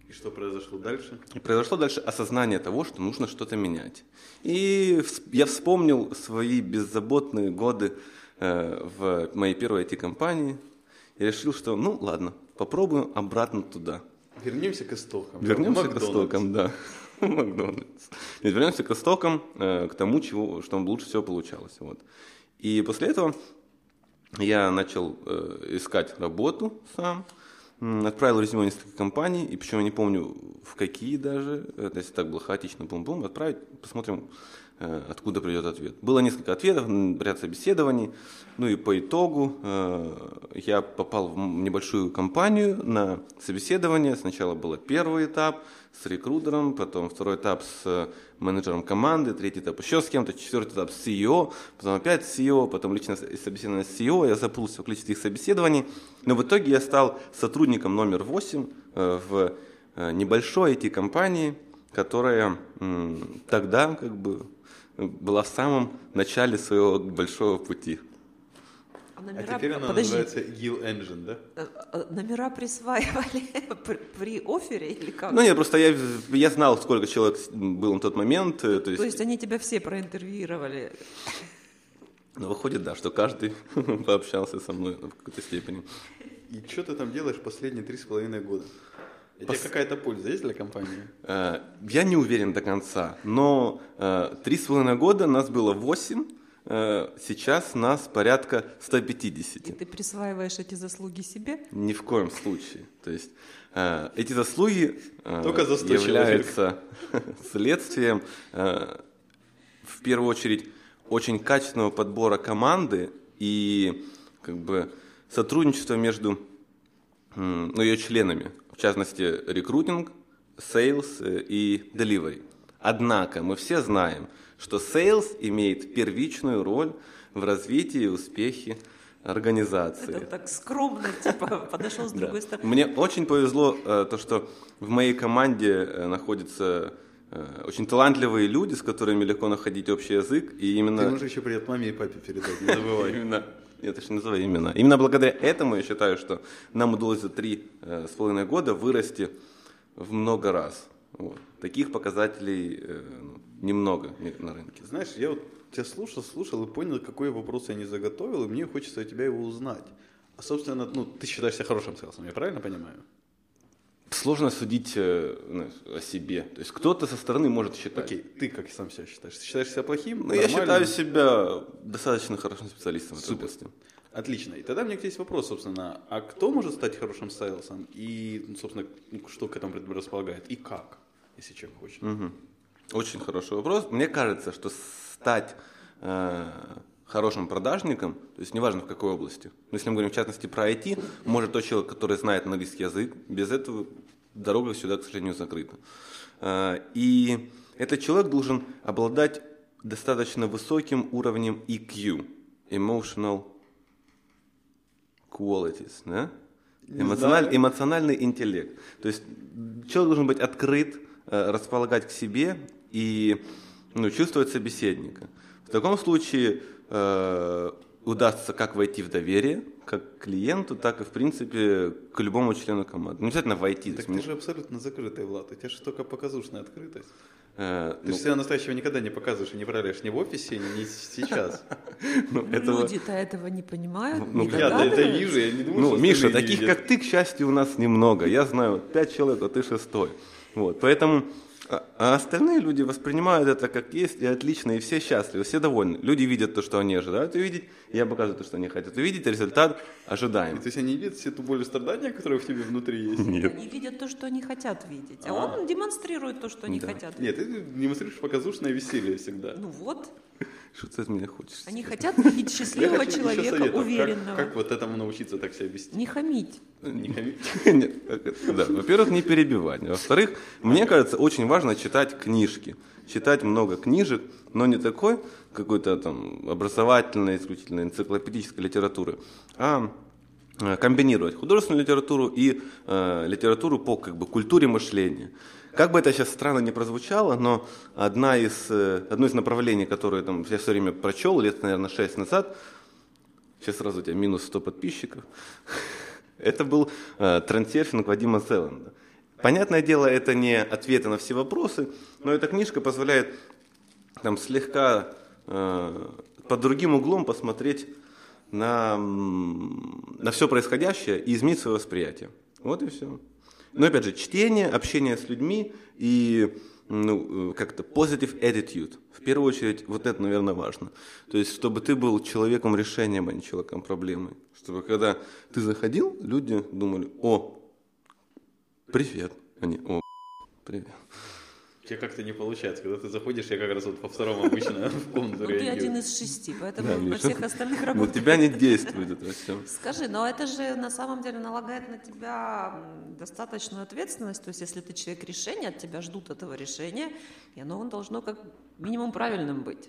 И 0.08 0.12
что 0.12 0.30
произошло 0.30 0.78
дальше? 0.78 1.18
И 1.34 1.38
произошло 1.38 1.76
дальше 1.76 2.00
осознание 2.00 2.58
того, 2.58 2.84
что 2.84 3.00
нужно 3.02 3.26
что-то 3.26 3.56
менять. 3.56 4.04
И 4.42 5.02
я 5.32 5.46
вспомнил 5.46 6.14
свои 6.14 6.60
беззаботные 6.60 7.50
годы 7.50 7.92
э, 8.38 8.88
в 8.98 9.30
моей 9.34 9.54
первой 9.54 9.84
IT-компании 9.84 10.58
и 11.18 11.26
решил, 11.26 11.52
что 11.52 11.76
ну 11.76 11.98
ладно, 12.00 12.34
попробуем 12.56 13.12
обратно 13.14 13.62
туда. 13.62 14.02
Вернемся 14.44 14.84
к 14.84 14.92
истокам. 14.92 15.44
Вернемся 15.44 15.88
к 15.88 15.96
истокам, 15.96 16.52
да. 16.52 16.72
Макдональдс. 17.20 18.10
Нет, 18.42 18.54
Вернемся 18.54 18.82
к 18.82 18.90
истокам, 18.90 19.42
э, 19.56 19.88
к 19.88 19.94
тому, 19.94 20.20
чего, 20.20 20.62
что 20.62 20.78
лучше 20.78 21.06
всего 21.06 21.22
получалось. 21.22 21.76
Вот. 21.80 21.98
И 22.58 22.82
после 22.82 23.08
этого 23.08 23.34
я 24.38 24.70
начал 24.70 25.16
э, 25.26 25.76
искать 25.76 26.18
работу 26.18 26.80
сам, 26.96 27.24
отправил 27.80 28.40
резюме 28.40 28.66
несколько 28.66 28.96
компаний, 28.96 29.44
и 29.44 29.56
причем 29.56 29.78
я 29.78 29.84
не 29.84 29.90
помню 29.90 30.36
в 30.64 30.74
какие 30.74 31.16
даже, 31.16 31.66
это 31.76 31.98
если 31.98 32.12
так 32.12 32.30
было 32.30 32.40
хаотично, 32.40 32.84
бум-бум, 32.84 33.24
отправить, 33.24 33.58
посмотрим, 33.80 34.28
откуда 34.78 35.40
придет 35.40 35.64
ответ. 35.64 35.94
Было 36.02 36.18
несколько 36.18 36.52
ответов, 36.52 36.86
ряд 37.20 37.38
собеседований, 37.38 38.10
ну 38.58 38.66
и 38.68 38.76
по 38.76 38.98
итогу 38.98 39.56
э, 39.62 40.34
я 40.54 40.80
попал 40.80 41.28
в 41.28 41.38
небольшую 41.38 42.10
компанию 42.10 42.78
на 42.82 43.20
собеседование. 43.38 44.16
Сначала 44.16 44.54
был 44.54 44.76
первый 44.76 45.26
этап 45.26 45.62
с 45.92 46.06
рекрутером, 46.06 46.74
потом 46.74 47.10
второй 47.10 47.36
этап 47.36 47.62
с 47.62 47.82
э, 47.84 48.08
менеджером 48.38 48.82
команды, 48.82 49.34
третий 49.34 49.60
этап 49.60 49.80
еще 49.80 50.00
с 50.00 50.08
кем-то, 50.08 50.32
четвертый 50.32 50.72
этап 50.72 50.90
с 50.90 51.06
CEO, 51.06 51.52
потом 51.76 51.94
опять 51.94 52.24
с 52.24 52.38
CEO, 52.38 52.68
потом 52.68 52.94
личное 52.94 53.16
собеседование 53.16 53.84
с 53.84 54.00
CEO. 54.00 54.26
Я 54.26 54.36
запутался 54.36 54.82
в 54.82 54.84
количестве 54.84 55.14
их 55.14 55.18
собеседований, 55.18 55.84
но 56.24 56.34
в 56.34 56.42
итоге 56.42 56.70
я 56.70 56.80
стал 56.80 57.18
сотрудником 57.38 57.94
номер 57.94 58.22
8 58.22 58.66
э, 58.94 59.20
в 59.28 59.52
э, 59.96 60.12
небольшой 60.12 60.74
IT-компании, 60.74 61.54
которая 61.92 62.58
тогда 63.48 63.94
как 63.94 64.14
бы 64.14 64.44
была 64.96 65.42
в 65.42 65.48
самом 65.48 65.92
начале 66.14 66.58
своего 66.58 66.98
большого 66.98 67.58
пути. 67.58 67.98
А 69.14 69.20
А 69.20 69.22
номера, 69.22 69.56
теперь 69.56 69.72
она 69.72 69.86
подожди, 69.88 70.12
называется 70.16 70.40
Yield 70.40 70.82
Engine, 70.84 71.24
да? 71.24 71.38
э, 71.56 71.66
э, 71.92 72.04
номера 72.10 72.50
присваивали 72.50 73.42
при, 73.86 73.96
при 74.18 74.42
офере 74.46 74.92
или 74.92 75.10
как? 75.10 75.32
Ну 75.32 75.42
нет, 75.42 75.54
просто 75.56 75.78
я, 75.78 75.94
я 76.30 76.50
знал, 76.50 76.76
сколько 76.78 77.06
человек 77.06 77.38
было 77.52 77.94
на 77.94 78.00
тот 78.00 78.14
момент. 78.16 78.62
э, 78.64 78.80
То 78.80 78.90
есть, 78.90 79.00
То 79.00 79.06
есть 79.06 79.20
они 79.20 79.38
тебя 79.38 79.58
все 79.58 79.80
проинтервьюировали. 79.80 80.92
ну, 82.36 82.48
выходит, 82.48 82.82
да, 82.82 82.94
что 82.94 83.10
каждый 83.10 83.54
пообщался 84.06 84.60
со 84.60 84.72
мной 84.74 84.94
в 84.96 85.08
какой-то 85.14 85.40
степени. 85.42 85.82
И 86.50 86.62
что 86.70 86.82
ты 86.84 86.94
там 86.94 87.10
делаешь 87.12 87.36
последние 87.36 87.84
три 87.84 87.96
с 87.96 88.04
половиной 88.04 88.40
года? 88.40 88.64
И 89.38 89.44
тебе 89.44 89.58
какая-то 89.58 89.96
польза 89.96 90.30
есть 90.30 90.42
для 90.42 90.54
компании? 90.54 91.08
Э, 91.24 91.60
Я 91.88 92.04
не 92.04 92.16
уверен 92.16 92.52
до 92.52 92.62
конца, 92.62 93.18
но 93.22 93.82
э, 93.98 94.34
три 94.44 94.56
с 94.56 94.62
половиной 94.62 94.96
года 94.96 95.26
нас 95.26 95.50
было 95.50 95.74
восемь, 95.74 96.24
э, 96.64 97.08
сейчас 97.20 97.74
нас 97.74 98.08
порядка 98.12 98.64
150. 98.80 99.68
И 99.68 99.72
ты 99.72 99.84
присваиваешь 99.84 100.58
эти 100.58 100.74
заслуги 100.74 101.20
себе? 101.20 101.60
Ни 101.70 101.92
в 101.92 102.02
коем 102.02 102.30
случае. 102.30 102.84
То 103.04 103.10
есть 103.10 103.30
эти 104.16 104.32
заслуги 104.32 104.98
Только 105.22 105.66
за 105.66 105.76
100 105.76 105.94
являются 105.94 106.78
следствием, 107.52 108.22
э, 108.52 108.96
в 109.82 110.02
первую 110.02 110.28
очередь, 110.30 110.66
очень 111.10 111.38
качественного 111.38 111.90
подбора 111.90 112.38
команды 112.38 113.10
и 113.38 114.06
как 114.40 114.56
бы 114.56 114.90
сотрудничества 115.28 115.94
между 115.94 116.40
ну, 117.34 117.82
ее 117.82 117.98
членами, 117.98 118.50
в 118.76 118.80
частности, 118.80 119.40
рекрутинг, 119.46 120.12
sales 120.58 121.20
э, 121.20 121.44
и 121.48 121.90
delivery. 121.94 122.42
Однако 122.80 123.42
мы 123.42 123.56
все 123.56 123.80
знаем, 123.80 124.28
что 124.58 124.78
sales 124.78 125.34
имеет 125.40 125.94
первичную 125.94 126.62
роль 126.62 126.92
в 127.34 127.44
развитии 127.44 128.02
и 128.02 128.06
успехе 128.06 128.78
организации. 129.22 130.16
Это 130.16 130.26
так 130.26 130.48
скромно, 130.48 131.08
типа, 131.24 131.68
подошел 131.70 132.08
с 132.08 132.12
другой 132.12 132.42
стороны. 132.42 132.68
Мне 132.68 132.86
очень 132.86 133.26
повезло 133.26 133.76
э, 133.84 134.06
то, 134.08 134.18
что 134.18 134.48
в 134.78 134.88
моей 134.88 135.14
команде 135.14 135.72
э, 135.72 136.06
находятся 136.06 136.94
э, 137.30 137.62
очень 137.66 137.86
талантливые 137.86 138.46
люди, 138.46 138.74
с 138.74 138.82
которыми 138.82 139.24
легко 139.24 139.48
находить 139.48 139.88
общий 139.88 140.14
язык, 140.14 140.54
и 140.58 140.76
именно... 140.76 141.02
Ты 141.02 141.10
можешь 141.10 141.30
еще 141.30 141.40
привет 141.40 141.66
маме 141.66 141.88
и 141.88 141.92
папе 141.92 142.20
передать, 142.20 142.60
не 142.60 142.66
забывай. 142.66 143.12
Именно, 143.16 143.42
я 143.82 143.92
точно 143.92 144.16
называю 144.16 144.42
именно. 144.42 144.72
Именно 144.74 144.98
благодаря 144.98 145.32
этому 145.32 145.76
я 145.76 145.82
считаю, 145.82 146.18
что 146.18 146.42
нам 146.72 146.94
удалось 146.94 147.20
за 147.20 147.28
три 147.28 147.70
э, 147.82 148.06
с 148.08 148.14
половиной 148.14 148.46
года 148.46 148.74
вырасти 148.74 149.30
в 149.94 150.12
много 150.12 150.52
раз. 150.52 150.86
Вот. 151.12 151.38
Таких 151.60 151.92
показателей 151.92 152.78
э, 152.80 153.02
ну, 153.22 153.40
немного 153.62 154.14
на 154.38 154.54
рынке. 154.54 154.84
Знаешь, 154.84 155.14
я 155.16 155.30
вот 155.30 155.42
тебя 155.72 155.84
слушал, 155.84 156.22
слушал 156.22 156.64
и 156.64 156.66
понял, 156.66 157.00
какой 157.00 157.30
вопрос 157.30 157.68
я 157.68 157.74
не 157.74 157.84
заготовил, 157.84 158.44
и 158.44 158.48
мне 158.48 158.66
хочется 158.66 159.00
у 159.00 159.04
тебя 159.04 159.24
его 159.24 159.44
узнать. 159.44 159.84
А, 160.36 160.42
собственно, 160.42 160.86
ну, 160.86 161.04
ты 161.04 161.26
считаешь 161.26 161.54
себя 161.54 161.64
хорошим 161.64 161.96
селсом, 161.96 162.26
я 162.26 162.32
правильно 162.32 162.60
понимаю? 162.60 163.02
Сложно 164.10 164.50
судить 164.50 164.92
э, 164.96 165.36
знаешь, 165.50 165.72
о 165.86 166.00
себе. 166.00 166.42
То 166.42 166.60
есть 166.60 166.70
кто-то 166.70 167.06
со 167.06 167.16
стороны 167.16 167.48
может 167.48 167.74
считать. 167.74 168.04
Окей, 168.04 168.18
ты 168.18 168.48
как 168.48 168.70
сам 168.70 168.90
себя 168.90 169.06
считаешь? 169.06 169.36
Ты 169.36 169.44
считаешь 169.44 169.68
себя 169.68 169.82
плохим? 169.82 170.28
Ну, 170.28 170.34
я 170.34 170.48
считаю 170.48 170.86
себя 170.86 171.64
достаточно 171.82 172.36
хорошим 172.36 172.68
специалистом 172.68 173.16
в 173.16 173.20
этой 173.20 173.28
Супер. 173.28 173.44
области. 173.44 173.66
Отлично. 174.12 174.54
И 174.54 174.62
тогда 174.62 174.82
у 174.82 174.84
меня 174.86 174.96
есть 175.02 175.18
вопрос, 175.18 175.48
собственно, 175.48 176.00
а 176.08 176.20
кто 176.20 176.50
может 176.50 176.74
стать 176.74 176.98
хорошим 176.98 177.30
сейлсом? 177.30 177.86
И, 177.92 178.44
ну, 178.48 178.56
собственно, 178.56 178.86
ну, 179.10 179.28
что 179.28 179.48
к 179.48 179.56
этому 179.56 179.72
предрасполагает? 179.72 180.48
И 180.48 180.56
как, 180.56 180.98
если 181.36 181.52
человек 181.52 181.78
хочет? 181.80 182.02
Мгм. 182.02 182.32
Очень 182.92 183.20
хороший 183.20 183.56
вопрос. 183.56 183.88
Мне 183.90 184.06
кажется, 184.06 184.52
что 184.52 184.70
стать 185.12 185.56
э, 186.00 186.50
хорошим 187.06 187.46
продажником, 187.46 188.14
то 188.14 188.40
есть 188.40 188.52
неважно 188.52 188.80
в 188.80 188.86
какой 188.86 189.12
области, 189.12 189.50
но 189.70 189.76
если 189.76 189.88
мы 189.88 189.94
говорим 189.94 190.10
в 190.10 190.14
частности 190.14 190.46
про 190.46 190.70
IT, 190.70 191.02
может 191.24 191.52
тот 191.52 191.64
человек, 191.64 191.88
который 191.88 192.16
знает 192.16 192.46
английский 192.46 192.82
язык, 192.82 193.14
без 193.28 193.50
этого 193.50 193.86
дорога 194.34 194.74
сюда, 194.74 194.96
к 194.98 195.04
сожалению, 195.04 195.34
закрыта. 195.34 195.76
Э, 196.40 196.80
и 196.94 197.50
этот 197.78 198.00
человек 198.00 198.30
должен 198.30 198.64
обладать 198.82 199.42
достаточно 199.82 200.46
высоким 200.46 201.08
уровнем 201.12 201.62
EQ, 201.68 202.26
emotional 202.70 203.44
qualities, 205.30 205.92
да? 206.04 206.30
Эмоциональ- 206.88 207.54
эмоциональный 207.54 208.22
интеллект. 208.22 208.78
То 209.02 209.08
есть 209.08 209.22
человек 209.88 210.08
должен 210.08 210.26
быть 210.26 210.40
открыт, 210.40 211.00
э, 211.26 211.50
располагать 211.50 212.06
к 212.06 212.10
себе 212.10 212.56
и 212.92 213.42
ну, 213.94 214.10
чувствовать 214.10 214.50
собеседника. 214.50 215.28
В 215.66 215.70
таком 215.70 215.98
случае 215.98 216.62
э, 216.90 217.70
удастся 218.04 218.52
как 218.52 218.76
войти 218.76 219.02
в 219.02 219.08
доверие, 219.10 219.64
как 219.84 220.18
к 220.18 220.22
клиенту, 220.24 220.76
так 220.76 221.00
и, 221.00 221.04
в 221.04 221.08
принципе, 221.08 221.90
к 222.12 222.20
любому 222.20 222.54
члену 222.54 222.84
команды. 222.84 223.22
Не 223.22 223.28
обязательно 223.28 223.56
войти. 223.56 223.92
Так 223.92 224.06
ты 224.06 224.12
мне- 224.12 224.22
же 224.22 224.32
абсолютно 224.32 224.78
закрытый, 224.80 225.24
Влад. 225.24 225.50
У 225.52 225.54
тебя 225.54 225.68
же 225.68 225.80
только 225.80 226.04
показушная 226.04 226.60
открытость. 226.62 227.08
э, 227.58 227.94
Ты 228.02 228.08
ну, 228.10 228.14
же 228.14 228.20
себя 228.20 228.36
настоящего 228.36 228.72
никогда 228.72 229.00
не 229.00 229.10
показываешь 229.10 229.54
и 229.54 229.56
не 229.56 229.64
проявляешь 229.64 230.02
ни 230.04 230.10
в 230.10 230.16
офисе, 230.18 230.58
ни 230.58 230.84
сейчас. 230.84 231.64
ну, 232.30 232.46
Люди-то 232.46 233.12
этого 233.12 233.46
не 233.46 233.62
понимают, 233.62 234.24
Ну, 234.32 234.44
Я-то 234.48 234.84
это 234.84 235.02
вижу, 235.02 235.38
я 235.38 235.50
не 235.52 235.62
думаю, 235.64 235.80
Ну, 235.80 235.88
что 235.92 235.96
Миша, 235.98 236.30
таких 236.30 236.66
как 236.66 236.86
ты, 236.86 236.98
к 236.98 237.02
счастью, 237.02 237.48
у 237.48 237.50
нас 237.52 237.78
немного. 237.78 238.26
Я 238.26 238.44
знаю 238.44 238.78
пять 238.92 239.16
человек, 239.16 239.42
а 239.42 239.48
ты 239.48 239.62
шестой. 239.62 240.10
Вот, 240.54 240.80
поэтому 240.80 241.24
а, 241.68 241.84
а 241.98 242.14
остальные 242.14 242.60
люди 242.60 242.82
воспринимают 242.82 243.48
это 243.48 243.68
как 243.68 243.92
есть, 243.94 244.20
и 244.22 244.26
отлично, 244.26 244.72
и 244.76 244.78
все 244.80 245.00
счастливы, 245.00 245.44
все 245.44 245.60
довольны. 245.60 245.98
Люди 246.02 246.24
видят 246.24 246.54
то, 246.54 246.62
что 246.62 246.78
они 246.78 246.94
ожидают 246.94 247.34
увидеть, 247.34 247.64
и 247.90 247.96
я 247.96 248.06
показываю 248.06 248.38
то, 248.38 248.44
что 248.44 248.56
они 248.56 248.68
хотят 248.68 248.96
увидеть, 248.96 249.26
и 249.26 249.30
результат 249.30 249.80
ожидаем. 250.06 250.58
То 250.58 250.66
есть 250.66 250.78
они 250.78 250.96
видят 250.96 251.14
все 251.14 251.30
ту 251.30 251.42
боль 251.42 251.62
и 251.62 251.64
страдания, 251.64 252.10
которые 252.12 252.38
в 252.38 252.46
тебе 252.46 252.62
внутри 252.62 253.00
есть? 253.10 253.26
Нет. 253.26 253.54
Они 253.54 253.68
видят 253.68 253.98
то, 253.98 254.08
что 254.08 254.26
они 254.26 254.42
хотят 254.42 254.86
видеть, 254.88 255.20
а 255.26 255.30
А. 255.30 255.32
он 255.60 255.66
демонстрирует 255.66 256.40
то, 256.40 256.48
что 256.48 256.66
они 256.66 256.80
Да. 256.80 256.86
хотят. 256.88 257.18
Нет, 257.18 257.36
ты 257.36 257.44
демонстрируешь 257.44 258.18
показушное 258.18 258.70
веселье 258.72 259.16
всегда. 259.16 259.54
Ну 259.56 259.68
вот, 259.68 260.08
Что 260.76 260.88
ты 260.88 261.02
от 261.02 261.08
меня 261.08 261.26
хочешь? 261.26 261.62
Они 261.64 261.82
хотят 261.82 262.18
видеть 262.18 262.52
счастливого 262.52 263.06
человека. 263.06 263.58
Как- 263.58 263.74
уверенного. 263.74 264.36
Как, 264.36 264.54
вот 264.54 264.70
этому 264.70 264.96
научиться 264.98 265.38
так 265.38 265.54
себя 265.54 265.68
вести? 265.68 265.96
Не 265.96 266.04
хамить. 266.04 266.60
Не 266.82 267.12
хамить. 267.12 267.38
Нет? 267.64 267.92
Да, 268.54 268.66
во-первых, 268.68 269.10
не 269.10 269.22
перебивать. 269.22 269.80
Во-вторых, 269.82 270.38
мне 270.62 270.84
кажется, 270.84 271.16
очень 271.16 271.46
важно 271.46 271.74
читать 271.76 272.18
книжки. 272.18 272.76
Читать 273.06 273.42
много 273.42 273.76
книжек, 273.76 274.20
но 274.52 274.66
не 274.66 274.76
такой 274.76 275.18
какой-то 275.52 275.96
там 275.96 276.46
образовательной, 276.48 277.36
исключительно 277.36 277.80
энциклопедической 277.80 278.62
литературы, 278.62 279.18
а 279.56 279.90
э, 280.60 280.76
комбинировать 280.76 281.36
художественную 281.36 281.82
литературу 281.82 282.26
и 282.28 282.60
э, 282.86 283.26
литературу 283.26 283.78
по 283.78 283.96
как 283.96 284.16
бы, 284.16 284.26
культуре 284.26 284.66
мышления. 284.66 285.30
Как 285.76 285.92
бы 285.92 285.98
это 285.98 286.10
сейчас 286.10 286.30
странно 286.30 286.60
не 286.60 286.70
прозвучало, 286.70 287.36
но 287.36 287.68
одна 287.94 288.38
из, 288.38 288.70
э, 288.70 289.06
одно 289.10 289.26
из 289.26 289.34
направлений, 289.34 289.84
которое 289.84 290.22
там, 290.22 290.42
я 290.48 290.56
все 290.56 290.70
время 290.70 290.90
прочел 290.90 291.38
лет, 291.38 291.62
наверное, 291.62 291.90
шесть 291.90 292.16
назад, 292.16 292.56
сейчас 293.60 293.76
сразу 293.76 293.98
у 293.98 294.02
тебя 294.02 294.14
минус 294.14 294.44
100 294.44 294.60
подписчиков, 294.62 295.22
это 296.38 296.64
был 296.64 296.90
э, 297.18 297.42
трансерфинг 297.46 298.06
Вадима 298.06 298.40
Зеланда. 298.40 298.94
Понятное 299.42 299.82
дело, 299.82 300.06
это 300.06 300.34
не 300.34 300.58
ответы 300.58 301.10
на 301.10 301.18
все 301.18 301.34
вопросы, 301.34 301.90
но 302.20 302.32
эта 302.32 302.46
книжка 302.46 302.80
позволяет 302.80 303.34
там 304.22 304.38
слегка 304.38 305.12
э, 305.46 306.08
под 306.48 306.60
другим 306.60 306.94
углом 306.94 307.26
посмотреть 307.26 307.86
на, 308.50 308.96
на 308.96 310.30
все 310.30 310.48
происходящее 310.48 311.20
и 311.22 311.34
изменить 311.34 311.58
свое 311.58 311.76
восприятие. 311.76 312.30
Вот 312.62 312.82
и 312.82 312.88
все. 312.88 313.20
Но 313.76 313.86
опять 313.86 314.04
же, 314.04 314.12
чтение, 314.12 314.68
общение 314.68 315.16
с 315.16 315.28
людьми 315.28 315.72
и 315.98 316.56
ну, 316.88 317.50
э, 317.50 317.52
как-то 317.54 317.82
positive 317.82 318.40
attitude. 318.40 318.98
В 319.12 319.22
первую 319.22 319.48
очередь, 319.48 319.86
вот 319.86 320.06
это, 320.06 320.22
наверное, 320.22 320.54
важно. 320.54 320.90
То 321.30 321.36
есть, 321.36 321.52
чтобы 321.52 321.80
ты 321.80 321.94
был 321.94 322.18
человеком 322.20 322.74
решением, 322.74 323.28
а 323.28 323.32
не 323.32 323.42
человеком 323.42 323.82
проблемой. 323.82 324.32
Чтобы 324.56 324.82
когда 324.82 325.18
ты 325.52 325.60
заходил, 325.60 326.16
люди 326.22 326.64
думали, 326.72 327.10
о, 327.20 327.58
привет. 328.86 329.32
Они, 329.60 329.78
о, 329.86 330.00
привет. 330.64 330.88
У 331.86 331.88
тебя 331.88 332.00
как-то 332.00 332.24
не 332.24 332.32
получается. 332.32 332.82
Когда 332.82 332.98
ты 332.98 333.08
заходишь, 333.08 333.46
я 333.46 333.58
как 333.58 333.72
раз 333.72 333.84
вот 333.84 334.00
по 334.00 334.08
второму 334.08 334.46
обычно 334.46 334.88
в 334.90 335.12
комнату 335.12 335.44
Ну, 335.44 335.46
ты 335.46 335.68
один 335.68 335.96
из 335.96 336.18
шести, 336.18 336.52
поэтому 336.60 336.88
на 336.88 336.96
Миша. 336.96 337.18
всех 337.18 337.40
остальных 337.42 337.78
На 337.78 337.86
работает. 337.86 338.12
тебя 338.12 338.36
не 338.36 338.48
действует 338.66 339.12
это 339.12 339.32
все. 339.32 339.62
Скажи, 339.68 340.08
но 340.08 340.26
это 340.26 340.48
же 340.48 340.74
на 340.74 340.90
самом 340.90 341.22
деле 341.22 341.38
налагает 341.38 341.88
на 341.88 341.98
тебя 341.98 342.74
достаточную 343.16 343.84
ответственность. 343.84 344.42
То 344.42 344.48
есть, 344.48 344.60
если 344.62 344.80
ты 344.80 344.94
человек 344.94 345.22
решения, 345.22 345.68
от 345.68 345.78
тебя 345.78 346.02
ждут 346.02 346.28
этого 346.30 346.54
решения, 346.54 347.12
и 347.54 347.60
оно 347.60 347.84
должно 347.84 348.20
как 348.20 348.36
минимум 348.78 349.12
правильным 349.12 349.62
быть. 349.62 349.88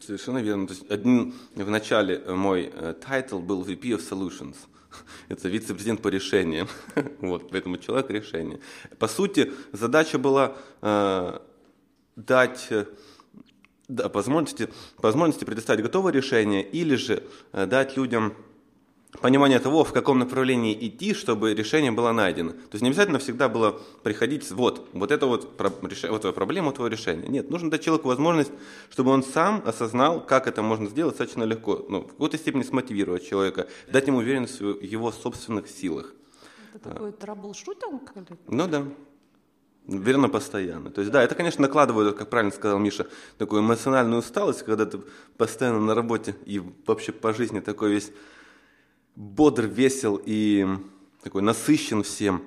Совершенно 0.00 0.38
верно. 0.38 0.68
То 0.68 0.72
есть 0.72 0.90
один 0.90 1.34
в 1.54 1.68
начале 1.68 2.14
э, 2.14 2.32
мой 2.34 2.72
э, 2.74 2.94
title 2.94 3.40
был 3.40 3.62
VP 3.62 3.82
of 3.90 4.00
Solutions. 4.10 4.56
Это 5.28 5.48
вице-президент 5.48 6.02
по 6.02 6.08
решениям. 6.08 6.68
Вот, 7.20 7.50
поэтому 7.50 7.78
человек 7.78 8.10
решения. 8.10 8.60
По 8.98 9.08
сути, 9.08 9.52
задача 9.72 10.18
была 10.18 10.56
э, 10.82 11.38
дать 12.16 12.66
э, 12.70 12.86
да, 13.88 14.08
возможности, 14.08 14.68
возможности 14.98 15.44
предоставить 15.44 15.82
готовое 15.82 16.12
решение 16.12 16.62
или 16.62 16.96
же 16.96 17.22
э, 17.52 17.66
дать 17.66 17.96
людям 17.96 18.34
понимание 19.20 19.58
того, 19.58 19.84
в 19.84 19.92
каком 19.92 20.18
направлении 20.18 20.76
идти, 20.86 21.14
чтобы 21.14 21.54
решение 21.54 21.90
было 21.90 22.12
найдено. 22.12 22.52
То 22.52 22.72
есть 22.72 22.82
не 22.82 22.88
обязательно 22.88 23.18
всегда 23.18 23.48
было 23.48 23.80
приходить, 24.02 24.50
вот, 24.50 24.88
вот 24.92 25.10
это 25.10 25.26
вот, 25.26 25.50
вот 25.58 26.20
твоя 26.20 26.32
проблема, 26.32 26.66
вот 26.66 26.76
твое 26.76 26.90
решение. 26.90 27.28
Нет, 27.28 27.50
нужно 27.50 27.70
дать 27.70 27.82
человеку 27.82 28.08
возможность, 28.08 28.52
чтобы 28.90 29.10
он 29.10 29.22
сам 29.22 29.62
осознал, 29.66 30.24
как 30.24 30.46
это 30.46 30.62
можно 30.62 30.88
сделать 30.88 31.16
достаточно 31.16 31.44
легко. 31.44 31.84
Ну, 31.88 32.02
в 32.02 32.08
какой-то 32.08 32.38
степени 32.38 32.62
смотивировать 32.62 33.26
человека, 33.28 33.68
дать 33.90 34.06
ему 34.06 34.18
уверенность 34.18 34.60
в 34.60 34.80
его 34.80 35.10
собственных 35.12 35.68
силах. 35.68 36.12
Это 36.74 36.90
такой 36.90 37.12
траблшутинг? 37.12 38.12
Ну 38.46 38.68
да. 38.68 38.84
Верно, 39.86 40.28
постоянно. 40.28 40.90
То 40.90 41.00
есть, 41.00 41.10
да, 41.10 41.22
это, 41.22 41.34
конечно, 41.34 41.62
накладывает, 41.62 42.14
как 42.14 42.30
правильно 42.30 42.52
сказал 42.52 42.78
Миша, 42.78 43.08
такую 43.38 43.62
эмоциональную 43.62 44.20
усталость, 44.20 44.62
когда 44.62 44.86
ты 44.86 45.00
постоянно 45.36 45.80
на 45.80 45.94
работе 45.94 46.36
и 46.44 46.62
вообще 46.86 47.10
по 47.10 47.32
жизни 47.32 47.58
такой 47.58 47.90
весь 47.90 48.12
бодр, 49.20 49.66
весел 49.66 50.20
и 50.24 50.66
такой 51.22 51.42
насыщен 51.42 52.02
всем. 52.02 52.42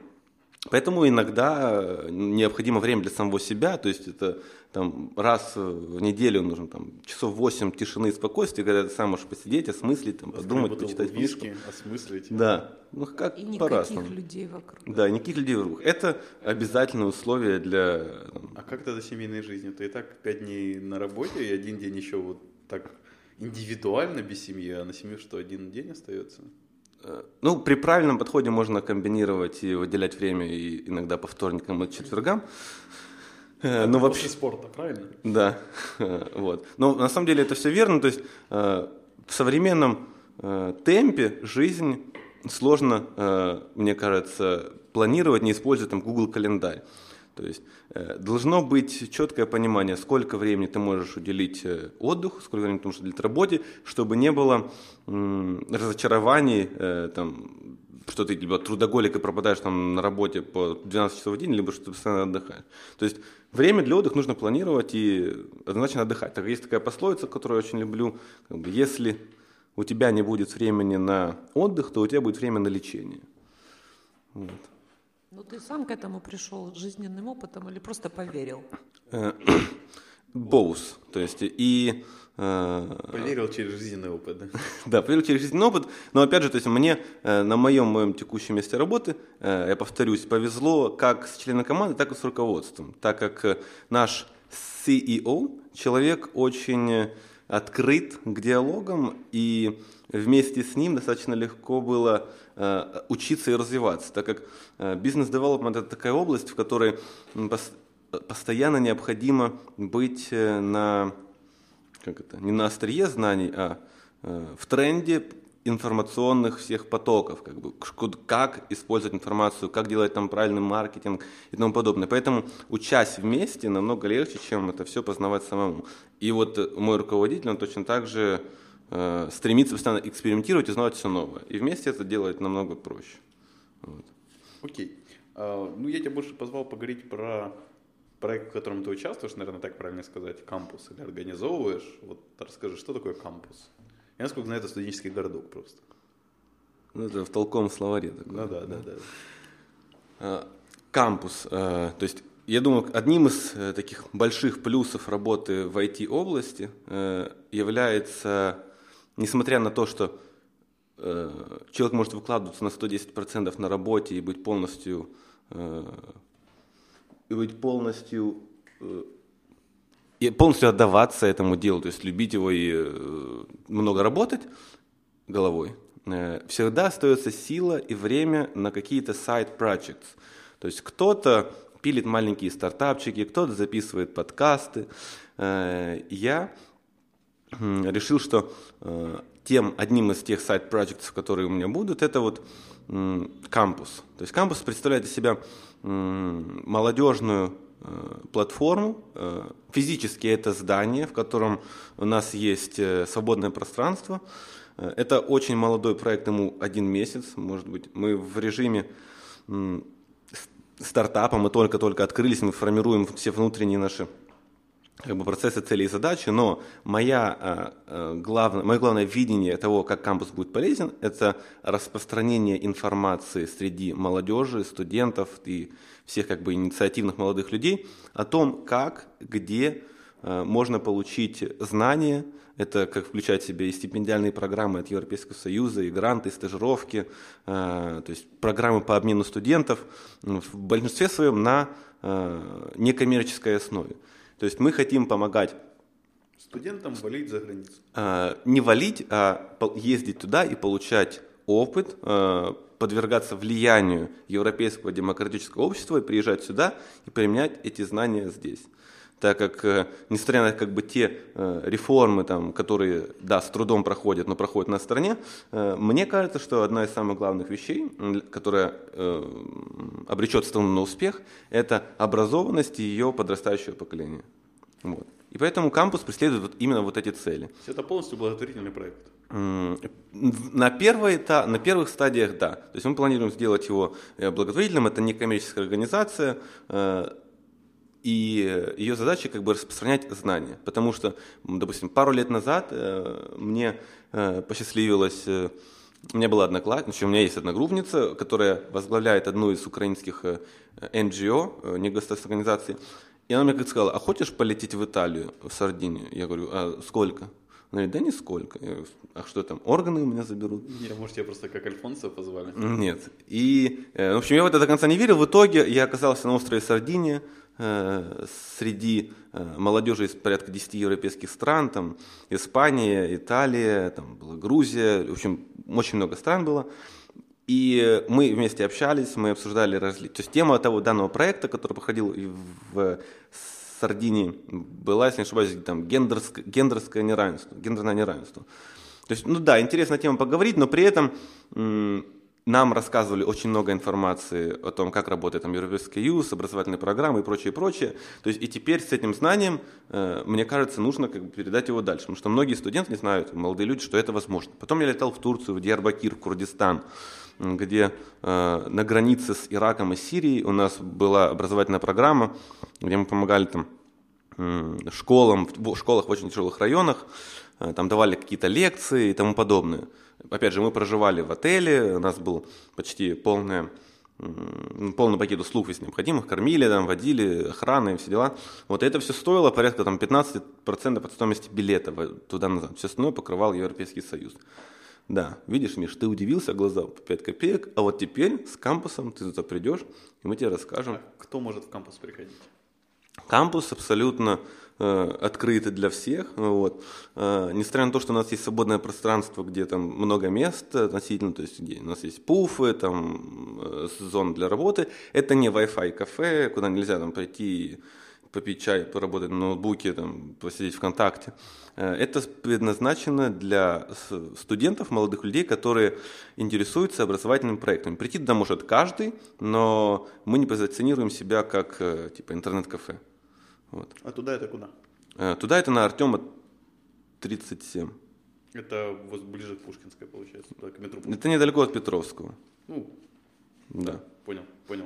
Поэтому 0.72 1.06
иногда 1.08 2.06
необходимо 2.10 2.80
время 2.80 3.02
для 3.02 3.12
самого 3.12 3.40
себя, 3.40 3.78
то 3.78 3.90
есть 3.90 4.08
это 4.08 4.42
там, 4.72 5.12
раз 5.18 5.58
в 5.58 6.02
неделю 6.02 6.42
нужно 6.42 6.68
там, 6.68 6.94
часов 7.06 7.36
8 7.36 7.72
тишины 7.72 8.08
и 8.08 8.12
спокойствия, 8.14 8.64
когда 8.64 8.84
ты 8.84 8.90
сам 8.90 9.10
можешь 9.10 9.26
посидеть, 9.26 9.68
осмыслить, 9.68 10.20
там, 10.20 10.32
подумать, 10.32 10.80
почитать 10.80 11.12
книжку. 11.12 11.48
осмыслить. 11.68 12.28
Да, 12.30 12.78
ну 12.94 13.06
как 13.06 13.38
И 13.38 13.60
по-разному. 13.60 14.02
никаких 14.02 14.18
людей 14.18 14.48
вокруг. 14.48 14.80
Да, 14.96 15.10
никаких 15.10 15.38
людей 15.38 15.56
вокруг. 15.58 15.82
Это 15.82 16.22
обязательное 16.44 17.08
условие 17.08 17.60
для... 17.60 18.00
там, 18.34 18.52
А 18.56 18.62
как 18.64 18.88
это 18.88 19.02
семейной 19.02 19.42
жизнью? 19.42 19.74
Ты 19.74 19.86
и 19.86 19.90
так 19.90 20.22
пять 20.22 20.40
дней 20.46 20.80
на 20.80 20.98
работе, 20.98 21.46
и 21.46 21.52
один 21.54 21.78
день 21.78 21.98
еще 21.98 22.18
вот 22.18 22.42
так 22.70 22.90
индивидуально 23.38 24.22
без 24.22 24.44
семьи, 24.44 24.72
а 24.72 24.86
на 24.86 24.94
семью 24.94 25.20
что, 25.20 25.38
один 25.38 25.72
день 25.72 25.92
остается? 25.92 26.42
Э, 27.04 27.24
Ну, 27.42 27.60
при 27.60 27.76
правильном 27.76 28.18
подходе 28.18 28.50
можно 28.50 28.82
комбинировать 28.82 29.64
и 29.64 29.76
выделять 29.76 30.20
время 30.20 30.48
и 30.48 30.88
иногда 30.90 31.18
по 31.18 31.28
вторникам 31.28 31.84
и 31.84 31.92
четвергам. 31.92 32.44
Э, 33.62 33.86
Но 33.86 34.00
вообще... 34.00 34.24
После 34.24 34.38
спорта, 34.38 34.68
правильно? 34.68 35.08
Да, 35.24 35.58
вот. 36.36 36.66
Но 36.78 36.96
на 36.96 37.10
самом 37.10 37.28
деле 37.28 37.44
это 37.44 37.56
все 37.56 37.70
верно. 37.70 38.02
То 38.02 38.08
есть 38.08 38.22
э, 38.50 38.88
в 39.26 39.34
современном 39.34 40.10
э, 40.40 40.74
темпе 40.84 41.40
жизнь 41.44 42.04
сложно, 42.50 43.06
э, 43.16 43.62
мне 43.76 43.96
кажется, 43.96 44.74
планировать, 44.92 45.44
не 45.44 45.52
используя 45.52 45.90
там 45.90 46.02
Google 46.02 46.28
календарь. 46.28 46.84
То 47.36 47.46
есть 47.46 47.64
э, 47.90 48.18
должно 48.20 48.64
быть 48.64 49.12
четкое 49.12 49.46
понимание, 49.46 49.98
сколько 49.98 50.38
времени 50.38 50.68
ты 50.68 50.80
можешь 50.80 51.18
уделить 51.18 51.66
э, 51.66 51.90
отдыху, 52.00 52.42
сколько 52.42 52.64
времени 52.64 52.80
ты 52.80 52.88
можешь 52.88 53.02
уделить 53.02 53.20
работе, 53.20 53.62
чтобы 53.84 54.16
не 54.16 54.32
было 54.32 54.72
разочарований, 55.08 56.70
э, 56.72 57.10
там, 57.16 57.80
что 58.08 58.26
ты 58.26 58.36
либо 58.36 58.60
трудоголик 58.60 59.16
и 59.16 59.20
пропадаешь 59.20 59.60
там 59.60 59.96
на 59.96 60.02
работе 60.02 60.42
по 60.42 60.76
12 60.76 61.18
часов 61.18 61.36
в 61.36 61.38
день, 61.38 61.54
либо 61.54 61.72
что 61.72 61.86
ты 61.86 61.92
постоянно 61.92 62.24
отдыхаешь. 62.24 62.66
То 62.98 63.06
есть 63.06 63.18
время 63.52 63.84
для 63.84 63.96
отдыха 63.96 64.16
нужно 64.16 64.36
планировать 64.36 64.94
и 64.94 65.34
однозначно 65.66 66.02
отдыхать. 66.04 66.34
Так, 66.36 66.46
есть 66.48 66.64
такая 66.64 66.80
пословица, 66.80 67.28
которую 67.28 67.62
я 67.62 67.68
очень 67.68 67.80
люблю, 67.80 68.18
как 68.48 68.60
бы, 68.60 68.70
если 68.70 69.18
у 69.76 69.84
тебя 69.84 70.12
не 70.12 70.22
будет 70.22 70.54
времени 70.54 70.98
на 70.98 71.40
отдых, 71.56 71.92
то 71.92 72.02
у 72.02 72.08
тебя 72.08 72.22
будет 72.22 72.38
время 72.38 72.60
на 72.60 72.68
лечение. 72.68 73.22
Вот. 74.34 74.52
Ну, 75.36 75.44
ты 75.44 75.60
сам 75.60 75.86
к 75.86 75.90
этому 75.90 76.20
пришел 76.20 76.72
жизненным 76.76 77.28
опытом 77.28 77.68
или 77.68 77.80
просто 77.80 78.10
поверил? 78.12 78.64
Э, 79.12 79.34
Боус, 80.36 81.00
то 81.12 81.20
есть 81.20 81.40
и 81.42 82.06
э, 82.38 82.98
Поверил 83.12 83.48
через 83.48 83.80
жизненный 83.80 84.12
опыт, 84.12 84.38
да? 84.38 84.60
Да, 84.86 85.02
поверил 85.02 85.24
через 85.24 85.42
жизненный 85.42 85.66
опыт. 85.66 85.88
Но 86.14 86.22
опять 86.22 86.44
же, 86.44 86.50
то 86.50 86.58
есть 86.58 86.68
мне 86.68 87.00
э, 87.24 87.42
на 87.42 87.58
моем, 87.58 87.88
моем 87.88 88.14
текущем 88.14 88.56
месте 88.56 88.78
работы, 88.78 89.16
я 89.40 89.76
повторюсь, 89.76 90.22
повезло 90.22 90.92
как 90.92 91.26
с 91.26 91.38
членом 91.38 91.66
команды, 91.66 91.96
так 91.96 92.12
и 92.12 92.16
с 92.16 92.24
руководством. 92.24 92.94
Так 93.02 93.18
как 93.18 93.60
наш 93.90 94.28
CEO, 94.86 95.60
человек 95.74 96.30
очень 96.36 97.10
открыт 97.48 98.20
к 98.24 98.40
диалогам, 98.40 99.18
и 99.32 99.80
вместе 100.14 100.64
с 100.64 100.76
ним 100.76 100.96
достаточно 100.96 101.34
легко 101.34 101.82
было 101.82 102.28
э, 102.56 103.02
учиться 103.10 103.52
и 103.52 103.56
развиваться, 103.56 104.14
так 104.14 104.26
как 104.26 104.44
э, 104.78 104.96
бизнес-девелопмент– 104.96 105.76
это 105.78 105.90
такая 105.90 106.14
область, 106.14 106.50
в 106.50 106.56
которой 106.56 107.00
постоянно 108.28 108.78
необходимо 108.78 109.54
быть 109.78 110.28
э, 110.32 110.60
на 110.60 111.12
как 112.06 112.20
это, 112.20 112.38
не 112.38 112.52
на 112.52 112.66
острие 112.66 113.08
знаний, 113.08 113.52
а 113.56 113.80
в 114.22 114.66
тренде 114.68 115.24
информационных 115.64 116.60
всех 116.60 116.88
потоков, 116.90 117.44
как, 117.44 117.60
бы, 117.60 117.74
как 118.26 118.66
использовать 118.70 119.16
информацию, 119.16 119.70
как 119.70 119.88
делать 119.88 120.14
там 120.14 120.28
правильный 120.28 120.62
маркетинг 120.62 121.26
и 121.52 121.56
тому 121.56 121.74
подобное. 121.74 122.08
Поэтому 122.08 122.44
учась 122.70 123.18
вместе 123.18 123.70
намного 123.70 124.08
легче, 124.08 124.40
чем 124.50 124.70
это 124.70 124.84
все 124.84 125.02
познавать 125.02 125.44
самому. 125.44 125.86
И 126.20 126.32
вот 126.32 126.78
мой 126.78 126.98
руководитель, 126.98 127.50
он 127.50 127.58
точно 127.58 127.86
так 127.86 128.08
же 128.08 128.42
э, 128.94 129.30
стремится 129.32 129.74
постоянно 129.76 130.08
экспериментировать 130.08 130.70
узнавать 130.70 130.96
все 130.96 131.10
новое. 131.10 131.42
И 131.50 131.58
вместе 131.58 131.90
это 131.90 132.04
делать 132.04 132.40
намного 132.40 132.76
проще. 132.76 133.18
Вот. 133.82 134.06
Окей. 134.62 134.98
А, 135.36 135.74
ну, 135.76 135.88
я 135.88 136.00
тебя 136.00 136.12
больше 136.12 136.34
позвал 136.34 136.64
поговорить 136.64 137.10
про 137.10 137.52
проект, 138.20 138.50
в 138.50 138.52
котором 138.54 138.84
ты 138.86 138.90
участвуешь, 138.90 139.36
наверное, 139.36 139.60
так 139.60 139.78
правильно 139.78 140.04
сказать, 140.04 140.46
кампус, 140.46 140.90
или 140.92 141.02
организовываешь. 141.02 141.98
Вот 142.04 142.20
расскажи, 142.40 142.78
что 142.78 142.94
такое 142.94 143.14
кампус? 143.16 143.70
Я, 144.18 144.24
насколько 144.24 144.46
знаю, 144.46 144.60
это 144.62 144.70
студенческий 144.70 145.10
городок 145.10 145.50
просто. 145.50 145.78
Ну, 146.94 147.08
это 147.08 147.26
в 147.26 147.30
толковом 147.30 147.70
словаре 147.70 148.12
такое. 148.12 148.34
Ну 148.34 148.48
да, 148.48 148.62
да, 148.62 148.78
да. 148.78 148.92
Э, 150.20 150.44
кампус, 150.92 151.48
э, 151.52 151.92
то 151.98 152.04
есть 152.04 152.24
я 152.46 152.62
думаю, 152.62 152.90
одним 152.94 153.28
из 153.28 153.54
э, 153.56 153.74
таких 153.74 154.06
больших 154.14 154.62
плюсов 154.64 155.10
работы 155.10 155.68
в 155.68 155.78
IT-области 155.78 156.70
является, 157.52 158.64
несмотря 159.18 159.60
на 159.60 159.72
то, 159.72 159.86
что 159.86 160.20
э, 160.98 161.60
человек 161.72 161.94
может 161.94 162.14
выкладываться 162.14 162.64
на 162.64 162.70
110% 162.70 163.54
на 163.60 163.70
работе 163.70 164.16
и 164.16 164.22
быть 164.22 164.44
полностью, 164.44 165.10
и 167.30 167.34
быть 167.34 167.60
полностью, 167.60 168.42
и 170.20 170.30
полностью 170.32 170.70
отдаваться 170.70 171.28
этому 171.28 171.56
делу, 171.56 171.82
то 171.82 171.88
есть 171.88 172.04
любить 172.04 172.34
его 172.34 172.50
и 172.50 172.92
много 173.68 174.02
работать 174.02 174.42
головой, 175.28 175.76
всегда 176.48 176.88
остается 176.88 177.32
сила 177.32 177.78
и 177.78 177.94
время 177.94 178.50
на 178.56 178.72
какие-то 178.72 179.12
side 179.12 179.58
projects. 179.58 180.16
То 180.60 180.68
есть 180.68 180.82
кто-то 180.82 181.54
пилит 181.84 182.06
маленькие 182.06 182.50
стартапчики, 182.50 183.26
кто-то 183.26 183.52
записывает 183.54 184.14
подкасты. 184.14 184.88
Э, 185.38 186.02
я 186.10 186.54
решил, 187.60 188.20
что 188.20 188.54
э, 188.82 189.20
тем, 189.44 189.74
одним 189.78 190.12
из 190.12 190.24
тех 190.24 190.40
сайт-проектов, 190.42 191.12
которые 191.14 191.48
у 191.48 191.50
меня 191.50 191.68
будут, 191.68 192.02
это 192.02 192.20
вот 192.20 192.42
кампус. 193.50 194.04
То 194.18 194.24
есть 194.24 194.34
кампус 194.34 194.58
представляет 194.58 195.06
из 195.06 195.14
себя 195.14 195.38
молодежную 195.82 197.54
э, 197.82 198.18
платформу. 198.32 199.02
Физически 199.72 200.28
это 200.28 200.54
здание, 200.54 201.08
в 201.08 201.14
котором 201.14 201.62
у 201.98 202.06
нас 202.06 202.34
есть 202.34 202.80
свободное 203.10 203.52
пространство. 203.52 204.22
Это 204.78 205.20
очень 205.20 205.56
молодой 205.56 205.96
проект, 205.96 206.28
ему 206.28 206.58
один 206.60 206.86
месяц, 206.86 207.26
может 207.36 207.68
быть. 207.68 207.90
Мы 207.94 208.18
в 208.18 208.38
режиме 208.40 208.86
стартапа, 210.80 211.38
мы 211.38 211.50
только-только 211.50 212.04
открылись, 212.04 212.42
мы 212.42 212.52
формируем 212.52 213.06
все 213.06 213.32
внутренние 213.32 213.78
наши 213.78 214.08
как 214.98 215.18
бы, 215.18 215.26
процессы, 215.26 215.62
цели 215.62 215.84
и 215.84 215.88
задачи, 215.88 216.30
но 216.30 216.62
моя, 216.84 217.38
э, 217.40 217.72
э, 217.88 218.14
главное, 218.16 218.64
мое 218.64 218.80
главное 218.80 219.04
видение 219.04 219.58
того, 219.58 219.84
как 219.84 220.02
кампус 220.02 220.30
будет 220.30 220.54
полезен, 220.54 220.94
это 221.02 221.36
распространение 221.62 222.64
информации 222.66 223.46
среди 223.46 223.94
молодежи, 223.94 224.64
студентов 224.64 225.30
и 225.46 225.72
всех 226.06 226.28
как 226.28 226.44
бы, 226.44 226.54
инициативных 226.54 227.18
молодых 227.18 227.52
людей 227.52 227.88
о 228.14 228.24
том, 228.24 228.64
как, 228.66 229.08
где 229.20 229.84
э, 230.22 230.44
можно 230.44 230.80
получить 230.80 231.44
знания, 231.60 232.26
это 232.56 232.86
как 232.86 233.08
включать 233.08 233.44
в 233.44 233.48
себя 233.48 233.66
и 233.66 233.72
стипендиальные 233.72 234.32
программы 234.32 234.80
от 234.80 234.88
Европейского 234.90 235.34
Союза, 235.34 235.82
и 235.82 235.90
гранты, 235.90 236.30
и 236.30 236.32
стажировки, 236.32 237.08
э, 237.46 238.02
то 238.06 238.10
есть 238.10 238.28
программы 238.40 238.82
по 238.82 238.96
обмену 238.96 239.24
студентов 239.24 239.80
в 240.22 240.58
большинстве 240.58 241.10
своем 241.10 241.42
на 241.42 241.70
э, 242.02 242.72
некоммерческой 242.76 243.58
основе. 243.58 243.96
То 244.40 244.46
есть 244.46 244.60
мы 244.60 244.72
хотим 244.72 245.06
помогать 245.06 245.56
студентам 246.38 246.94
валить 246.96 247.30
за 247.30 247.40
границу. 247.40 247.74
Э, 247.96 248.36
не 248.46 248.62
валить, 248.62 249.06
а 249.10 249.58
ездить 249.76 250.20
туда 250.20 250.44
и 250.44 250.56
получать 250.56 251.22
опыт, 251.46 251.98
подвергаться 252.80 253.36
влиянию 253.36 254.10
европейского 254.30 254.92
демократического 254.92 255.64
общества 255.64 255.98
и 255.98 256.02
приезжать 256.02 256.44
сюда 256.44 256.76
и 257.06 257.10
применять 257.10 257.60
эти 257.64 257.82
знания 257.82 258.30
здесь 258.30 258.62
так 259.24 259.38
как, 259.38 259.64
э, 259.64 259.88
несмотря 260.10 260.44
на 260.44 260.52
как 260.52 260.74
бы, 260.74 260.82
те 260.82 261.22
э, 261.36 261.62
реформы, 261.64 262.26
там, 262.26 262.52
которые, 262.52 263.08
да, 263.22 263.40
с 263.40 263.50
трудом 263.50 263.86
проходят, 263.86 264.28
но 264.28 264.36
проходят 264.36 264.68
на 264.68 264.80
стране, 264.80 265.16
э, 265.54 265.78
мне 265.80 266.06
кажется, 266.06 266.40
что 266.40 266.64
одна 266.64 266.84
из 266.84 266.90
самых 266.90 267.18
главных 267.18 267.50
вещей, 267.50 267.90
которая 268.32 268.74
обречет 270.08 270.46
страну 270.46 270.74
на 270.74 270.82
успех, 270.82 271.22
это 271.52 271.84
образованность 271.98 272.80
ее 272.80 273.14
подрастающего 273.14 273.76
поколения. 273.76 274.24
Вот. 274.84 275.08
И 275.32 275.38
поэтому 275.38 275.72
кампус 275.72 276.02
преследует 276.02 276.52
именно 276.60 276.82
вот 276.82 276.98
эти 276.98 277.12
цели. 277.12 277.50
Это 277.66 277.82
полностью 277.82 278.18
благотворительный 278.18 278.72
проект. 278.72 279.08
На, 279.30 280.70
первой, 280.70 281.18
на 281.48 281.60
первых 281.60 281.88
стадиях 281.88 282.38
да. 282.38 282.52
То 282.52 282.76
есть 282.76 282.86
мы 282.86 282.96
планируем 282.96 283.32
сделать 283.32 283.70
его 283.70 283.96
благотворительным. 284.18 284.88
Это 284.88 285.02
некоммерческая 285.02 285.64
организация, 285.64 286.38
и 288.04 288.74
ее 288.78 288.96
задача 288.96 289.30
как 289.30 289.44
бы 289.44 289.54
распространять 289.54 290.10
знания. 290.12 290.60
Потому 290.66 290.92
что, 290.92 291.16
допустим, 291.44 291.90
пару 291.90 292.12
лет 292.12 292.30
назад 292.30 292.68
э, 292.72 293.36
мне 293.38 293.80
э, 294.12 294.42
посчастливилось, 294.42 295.24
э, 295.26 295.50
у 296.12 296.18
меня 296.18 296.28
была 296.28 296.44
одноклассница, 296.44 297.06
у 297.06 297.08
меня 297.08 297.22
есть 297.22 297.38
одногруппница, 297.38 298.14
которая 298.16 298.62
возглавляет 298.72 299.30
одну 299.30 299.52
из 299.52 299.66
украинских 299.66 300.26
NGO, 300.76 301.80
негосударственных 301.80 302.26
организаций, 302.26 302.76
и 303.30 303.34
она 303.34 303.46
мне 303.46 303.54
как 303.54 303.70
сказала, 303.70 303.94
а 303.94 304.00
хочешь 304.00 304.34
полететь 304.34 304.74
в 304.74 304.84
Италию, 304.84 305.34
в 305.42 305.54
Сардинию? 305.54 306.08
Я 306.12 306.28
говорю, 306.28 306.50
а 306.52 306.82
сколько? 306.86 307.30
Она 307.72 307.84
говорит, 307.84 307.92
да 307.92 308.00
нисколько. 308.00 308.60
Я 308.60 308.72
говорю, 308.72 308.86
а 309.14 309.24
что 309.24 309.44
там, 309.44 309.62
органы 309.64 310.02
у 310.02 310.06
меня 310.06 310.24
заберут? 310.24 310.68
Не, 310.82 310.94
может, 310.94 311.16
тебя 311.16 311.24
просто 311.24 311.48
как 311.48 311.66
Альфонсо 311.66 312.10
позвали? 312.10 312.52
Нет. 312.54 313.00
И, 313.28 313.86
в 313.94 314.18
общем, 314.18 314.36
я 314.36 314.44
в 314.44 314.48
это 314.48 314.60
до 314.60 314.68
конца 314.68 314.88
не 314.88 314.98
верил. 314.98 315.18
В 315.18 315.26
итоге 315.26 315.66
я 315.70 315.86
оказался 315.86 316.28
на 316.28 316.36
острове 316.36 316.60
Сардиния, 316.62 317.22
Э, 317.22 317.43
среди 317.58 319.14
э, 319.32 319.56
молодежи 319.58 320.06
из 320.06 320.12
порядка 320.12 320.52
10 320.52 320.74
европейских 320.74 321.30
стран, 321.30 321.70
там 321.70 321.98
Испания, 322.30 323.16
Италия, 323.16 323.92
там 323.92 324.16
была 324.16 324.36
Грузия, 324.36 325.04
в 325.04 325.12
общем, 325.12 325.46
очень 325.68 325.98
много 325.98 326.16
стран 326.16 326.46
было. 326.46 326.68
И 327.46 328.04
мы 328.08 328.34
вместе 328.34 328.66
общались, 328.66 329.16
мы 329.16 329.32
обсуждали 329.32 329.76
различные... 329.76 330.16
То 330.16 330.22
есть 330.22 330.32
тема 330.32 330.58
того 330.60 330.80
данного 330.80 331.10
проекта, 331.10 331.48
который 331.48 331.74
проходил 331.74 332.16
в 332.72 333.00
Сардинии, 333.80 334.34
была, 334.48 335.08
если 335.08 335.20
не 335.20 335.24
ошибаюсь, 335.24 335.58
там 335.66 335.86
гендерское, 335.86 336.44
гендерское 336.46 337.04
неравенство, 337.04 337.54
гендерное 337.56 337.94
неравенство. 337.94 338.46
То 339.08 339.12
есть, 339.14 339.28
ну 339.28 339.40
да, 339.40 339.60
интересная 339.60 339.98
тема 339.98 340.18
поговорить, 340.18 340.56
но 340.56 340.68
при 340.68 340.84
этом 340.84 341.12
нам 342.46 342.74
рассказывали 342.74 343.24
очень 343.24 343.50
много 343.50 343.72
информации 343.72 344.52
о 344.62 344.72
том, 344.72 344.92
как 344.92 345.08
работает 345.08 345.44
там, 345.44 345.54
Европейский 345.54 345.94
Союз, 345.94 346.34
образовательные 346.34 346.78
программы 346.78 347.22
и 347.22 347.24
прочее, 347.24 347.54
прочее. 347.54 347.96
То 348.22 348.30
есть 348.30 348.42
и 348.42 348.48
теперь 348.48 348.82
с 348.82 348.92
этим 348.92 349.14
знанием, 349.14 349.62
э, 349.90 350.24
мне 350.26 350.44
кажется, 350.44 350.82
нужно 350.82 351.08
как 351.08 351.24
бы, 351.24 351.30
передать 351.30 351.70
его 351.70 351.82
дальше. 351.82 352.02
Потому 352.04 352.18
что 352.18 352.30
многие 352.30 352.56
студенты 352.56 352.92
не 352.92 352.98
знают, 352.98 353.34
молодые 353.34 353.68
люди, 353.68 353.82
что 353.82 353.98
это 353.98 354.12
возможно. 354.12 354.52
Потом 354.60 354.82
я 354.82 354.88
летал 354.88 355.12
в 355.12 355.20
Турцию, 355.20 355.56
в 355.56 355.62
Диарбакир, 355.62 356.16
в 356.16 356.20
Курдистан, 356.20 356.84
где 357.40 357.92
э, 358.22 358.68
на 358.68 358.84
границе 358.84 359.36
с 359.36 359.48
Ираком 359.50 359.94
и 359.94 359.96
Сирией 359.96 360.44
у 360.44 360.52
нас 360.52 360.78
была 360.80 361.30
образовательная 361.30 361.80
программа, 361.80 362.36
где 362.82 362.98
мы 362.98 363.06
помогали 363.06 363.46
там 363.46 363.68
школам, 364.92 365.48
в 365.56 365.76
школах 365.76 366.08
в 366.08 366.10
очень 366.10 366.30
тяжелых 366.30 366.60
районах, 366.60 367.06
э, 367.60 367.74
там 367.74 367.88
давали 367.88 368.16
какие-то 368.16 368.48
лекции 368.48 369.12
и 369.12 369.14
тому 369.14 369.34
подобное. 369.34 369.88
Опять 370.30 370.54
же, 370.54 370.62
мы 370.62 370.72
проживали 370.72 371.22
в 371.22 371.32
отеле, 371.32 371.96
у 371.96 372.00
нас 372.00 372.18
был 372.18 372.46
почти 372.76 373.14
полное 373.14 373.70
полный 374.96 375.18
пакет 375.18 375.40
услуг 375.40 375.70
из 375.70 375.82
необходимых, 375.82 376.28
кормили, 376.28 376.68
там, 376.68 376.86
водили, 376.86 377.50
охраны, 377.50 377.98
все 377.98 378.10
дела. 378.10 378.38
Вот 378.68 378.84
это 378.84 379.00
все 379.00 379.14
стоило 379.14 379.52
порядка 379.52 379.84
там, 379.84 379.98
15% 379.98 381.06
от 381.06 381.12
стоимости 381.12 381.50
билета 381.52 381.92
туда-назад. 381.92 382.78
Все 382.78 382.88
остальное 382.88 383.12
покрывал 383.12 383.54
Европейский 383.54 384.02
Союз. 384.02 384.34
Да, 385.10 385.40
видишь, 385.48 385.76
Миш, 385.78 385.96
ты 385.96 386.08
удивился, 386.08 386.54
глаза 386.54 386.84
по 386.84 387.02
5 387.02 387.24
копеек, 387.24 387.70
а 387.76 387.82
вот 387.82 388.00
теперь 388.00 388.48
с 388.48 388.56
кампусом 388.56 389.12
ты 389.12 389.26
туда 389.26 389.44
придешь, 389.44 389.82
и 390.24 390.28
мы 390.28 390.38
тебе 390.38 390.50
расскажем. 390.50 390.96
А 390.96 391.02
кто 391.18 391.42
может 391.42 391.66
в 391.66 391.70
кампус 391.70 391.98
приходить? 391.98 392.38
Кампус 393.28 393.72
абсолютно 393.72 394.40
открыты 394.78 395.72
для 395.72 395.90
всех. 395.90 396.28
Вот. 396.36 396.84
Э, 397.16 397.52
несмотря 397.54 397.86
на 397.86 397.92
то, 397.92 398.00
что 398.00 398.12
у 398.12 398.16
нас 398.16 398.32
есть 398.32 398.44
свободное 398.44 398.80
пространство, 398.80 399.44
где 399.44 399.66
там 399.66 399.82
много 399.82 400.30
мест 400.30 400.76
относительно, 400.76 401.34
то 401.34 401.44
есть 401.44 401.60
где 401.60 401.80
у 401.80 401.86
нас 401.86 402.04
есть 402.04 402.26
пуфы, 402.26 402.74
там 402.74 403.60
э, 403.62 403.88
зон 404.00 404.34
для 404.34 404.50
работы, 404.50 404.88
это 405.14 405.36
не 405.36 405.50
Wi-Fi 405.50 405.92
кафе, 405.92 406.50
куда 406.50 406.70
нельзя 406.70 407.00
там 407.00 407.12
прийти 407.12 407.80
попить 408.32 408.64
чай, 408.64 408.84
поработать 408.84 409.30
на 409.30 409.38
ноутбуке, 409.38 409.94
там, 409.94 410.36
посидеть 410.40 410.74
ВКонтакте. 410.74 411.34
Это 411.76 412.22
предназначено 412.22 413.30
для 413.30 413.88
студентов, 414.40 414.90
молодых 414.90 415.24
людей, 415.24 415.44
которые 415.44 415.98
интересуются 416.36 417.04
образовательными 417.04 417.58
проектами. 417.58 417.96
Прийти 417.96 418.18
туда 418.18 418.34
может 418.34 418.64
каждый, 418.64 419.14
но 419.40 420.08
мы 420.26 420.40
не 420.40 420.48
позиционируем 420.48 421.12
себя 421.12 421.44
как 421.44 421.78
типа 422.16 422.34
интернет-кафе. 422.34 422.98
Вот. 423.74 423.96
А 424.04 424.12
туда 424.12 424.34
это 424.36 424.48
куда? 424.48 424.70
Э, 425.16 425.36
туда 425.40 425.60
это 425.60 425.72
на 425.72 425.84
Артема 425.84 426.22
37. 427.20 427.90
Это 428.54 428.96
ближе 429.26 429.56
к 429.56 429.62
Пушкинской, 429.62 430.08
получается, 430.08 430.54
туда, 430.54 430.70
к 430.70 430.78
метро 430.78 431.02
Это 431.12 431.28
недалеко 431.28 431.62
от 431.62 431.74
Петровского. 431.74 432.36
Ну, 432.68 432.88
да. 433.70 434.00
Понял, 434.26 434.44
понял. 434.68 434.86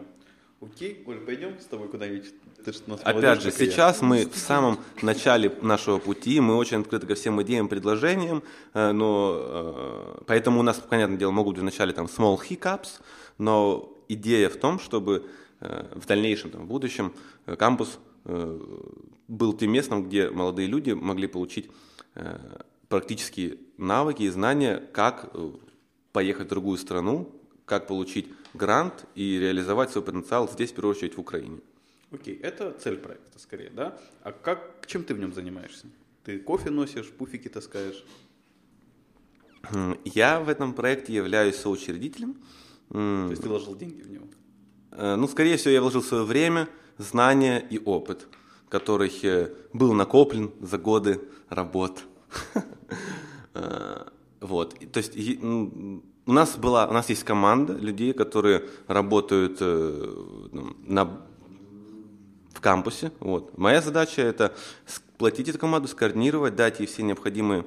Окей, 0.61 1.03
Оль, 1.05 1.19
пойдем 1.19 1.59
с 1.59 1.65
тобой 1.65 1.89
куда-нибудь. 1.89 2.33
Ты 2.63 2.71
что, 2.71 2.89
нас 2.89 3.01
Опять 3.03 3.41
же, 3.41 3.51
сейчас 3.51 4.01
я. 4.01 4.07
мы 4.07 4.25
в 4.25 4.37
самом 4.37 4.79
начале 5.01 5.53
нашего 5.61 5.99
пути, 5.99 6.39
мы 6.39 6.55
очень 6.55 6.79
открыты 6.81 7.05
ко 7.05 7.15
всем 7.15 7.41
идеям, 7.43 7.67
предложениям, 7.67 8.41
э, 8.73 8.91
но 8.93 9.37
э, 9.39 10.23
поэтому 10.25 10.61
у 10.61 10.63
нас, 10.63 10.77
понятное 10.77 11.17
дело, 11.17 11.31
могут 11.31 11.55
быть 11.55 11.61
вначале 11.61 11.91
там 11.93 12.05
small 12.05 12.39
hiccups, 12.39 13.01
но 13.37 13.93
идея 14.07 14.49
в 14.49 14.55
том, 14.55 14.79
чтобы 14.79 15.29
в 15.59 16.05
дальнейшем, 16.05 16.51
там, 16.51 16.65
в 16.65 16.67
будущем, 16.67 17.13
кампус 17.57 17.99
был 18.23 19.53
тем 19.53 19.71
местом, 19.71 20.07
где 20.07 20.29
молодые 20.29 20.67
люди 20.67 20.91
могли 20.91 21.27
получить 21.27 21.69
практические 22.89 23.57
навыки 23.77 24.23
и 24.23 24.29
знания, 24.29 24.77
как 24.93 25.33
поехать 26.11 26.47
в 26.47 26.49
другую 26.49 26.77
страну, 26.77 27.31
как 27.65 27.87
получить 27.87 28.27
грант 28.53 29.05
и 29.15 29.39
реализовать 29.39 29.91
свой 29.91 30.03
потенциал 30.03 30.49
здесь, 30.49 30.71
в 30.71 30.75
первую 30.75 30.95
очередь, 30.95 31.17
в 31.17 31.19
Украине. 31.19 31.59
Окей, 32.11 32.35
это 32.37 32.71
цель 32.71 32.97
проекта 32.97 33.37
скорее, 33.39 33.69
да? 33.69 33.99
А 34.23 34.31
как, 34.31 34.85
чем 34.87 35.03
ты 35.03 35.13
в 35.13 35.19
нем 35.19 35.33
занимаешься? 35.33 35.87
Ты 36.23 36.39
кофе 36.39 36.69
носишь, 36.69 37.09
пуфики 37.11 37.49
таскаешь? 37.49 38.05
Я 40.05 40.39
в 40.39 40.47
этом 40.47 40.73
проекте 40.73 41.13
являюсь 41.13 41.57
соучредителем. 41.57 42.37
То 42.89 43.27
есть 43.29 43.41
ты 43.41 43.49
вложил 43.49 43.75
деньги 43.75 44.01
в 44.01 44.09
него? 44.09 44.27
Э, 44.97 45.15
ну, 45.15 45.27
скорее 45.27 45.57
всего, 45.57 45.71
я 45.71 45.81
вложил 45.81 46.03
свое 46.03 46.23
время, 46.23 46.67
знания 46.97 47.59
и 47.69 47.79
опыт, 47.79 48.27
который 48.67 49.11
э, 49.23 49.49
был 49.71 49.93
накоплен 49.93 50.51
за 50.59 50.77
годы 50.77 51.21
работ. 51.49 52.03
Э, 53.59 54.05
вот, 54.39 54.75
то 54.91 54.99
есть 54.99 55.17
у 55.17 56.31
нас 56.31 56.57
была, 56.57 56.87
у 56.87 56.93
нас 56.93 57.09
есть 57.09 57.23
команда 57.23 57.73
людей, 57.73 58.13
которые 58.13 58.65
работают 58.85 59.59
на 60.85 61.27
в 62.57 62.61
кампусе. 62.61 63.11
Вот. 63.19 63.55
Моя 63.57 63.81
задача 63.81 64.23
это 64.23 64.53
сплотить 64.85 65.47
эту 65.47 65.59
команду, 65.59 65.87
скоординировать, 65.87 66.55
дать 66.55 66.79
ей 66.79 66.87
все 66.87 67.03
необходимые 67.03 67.65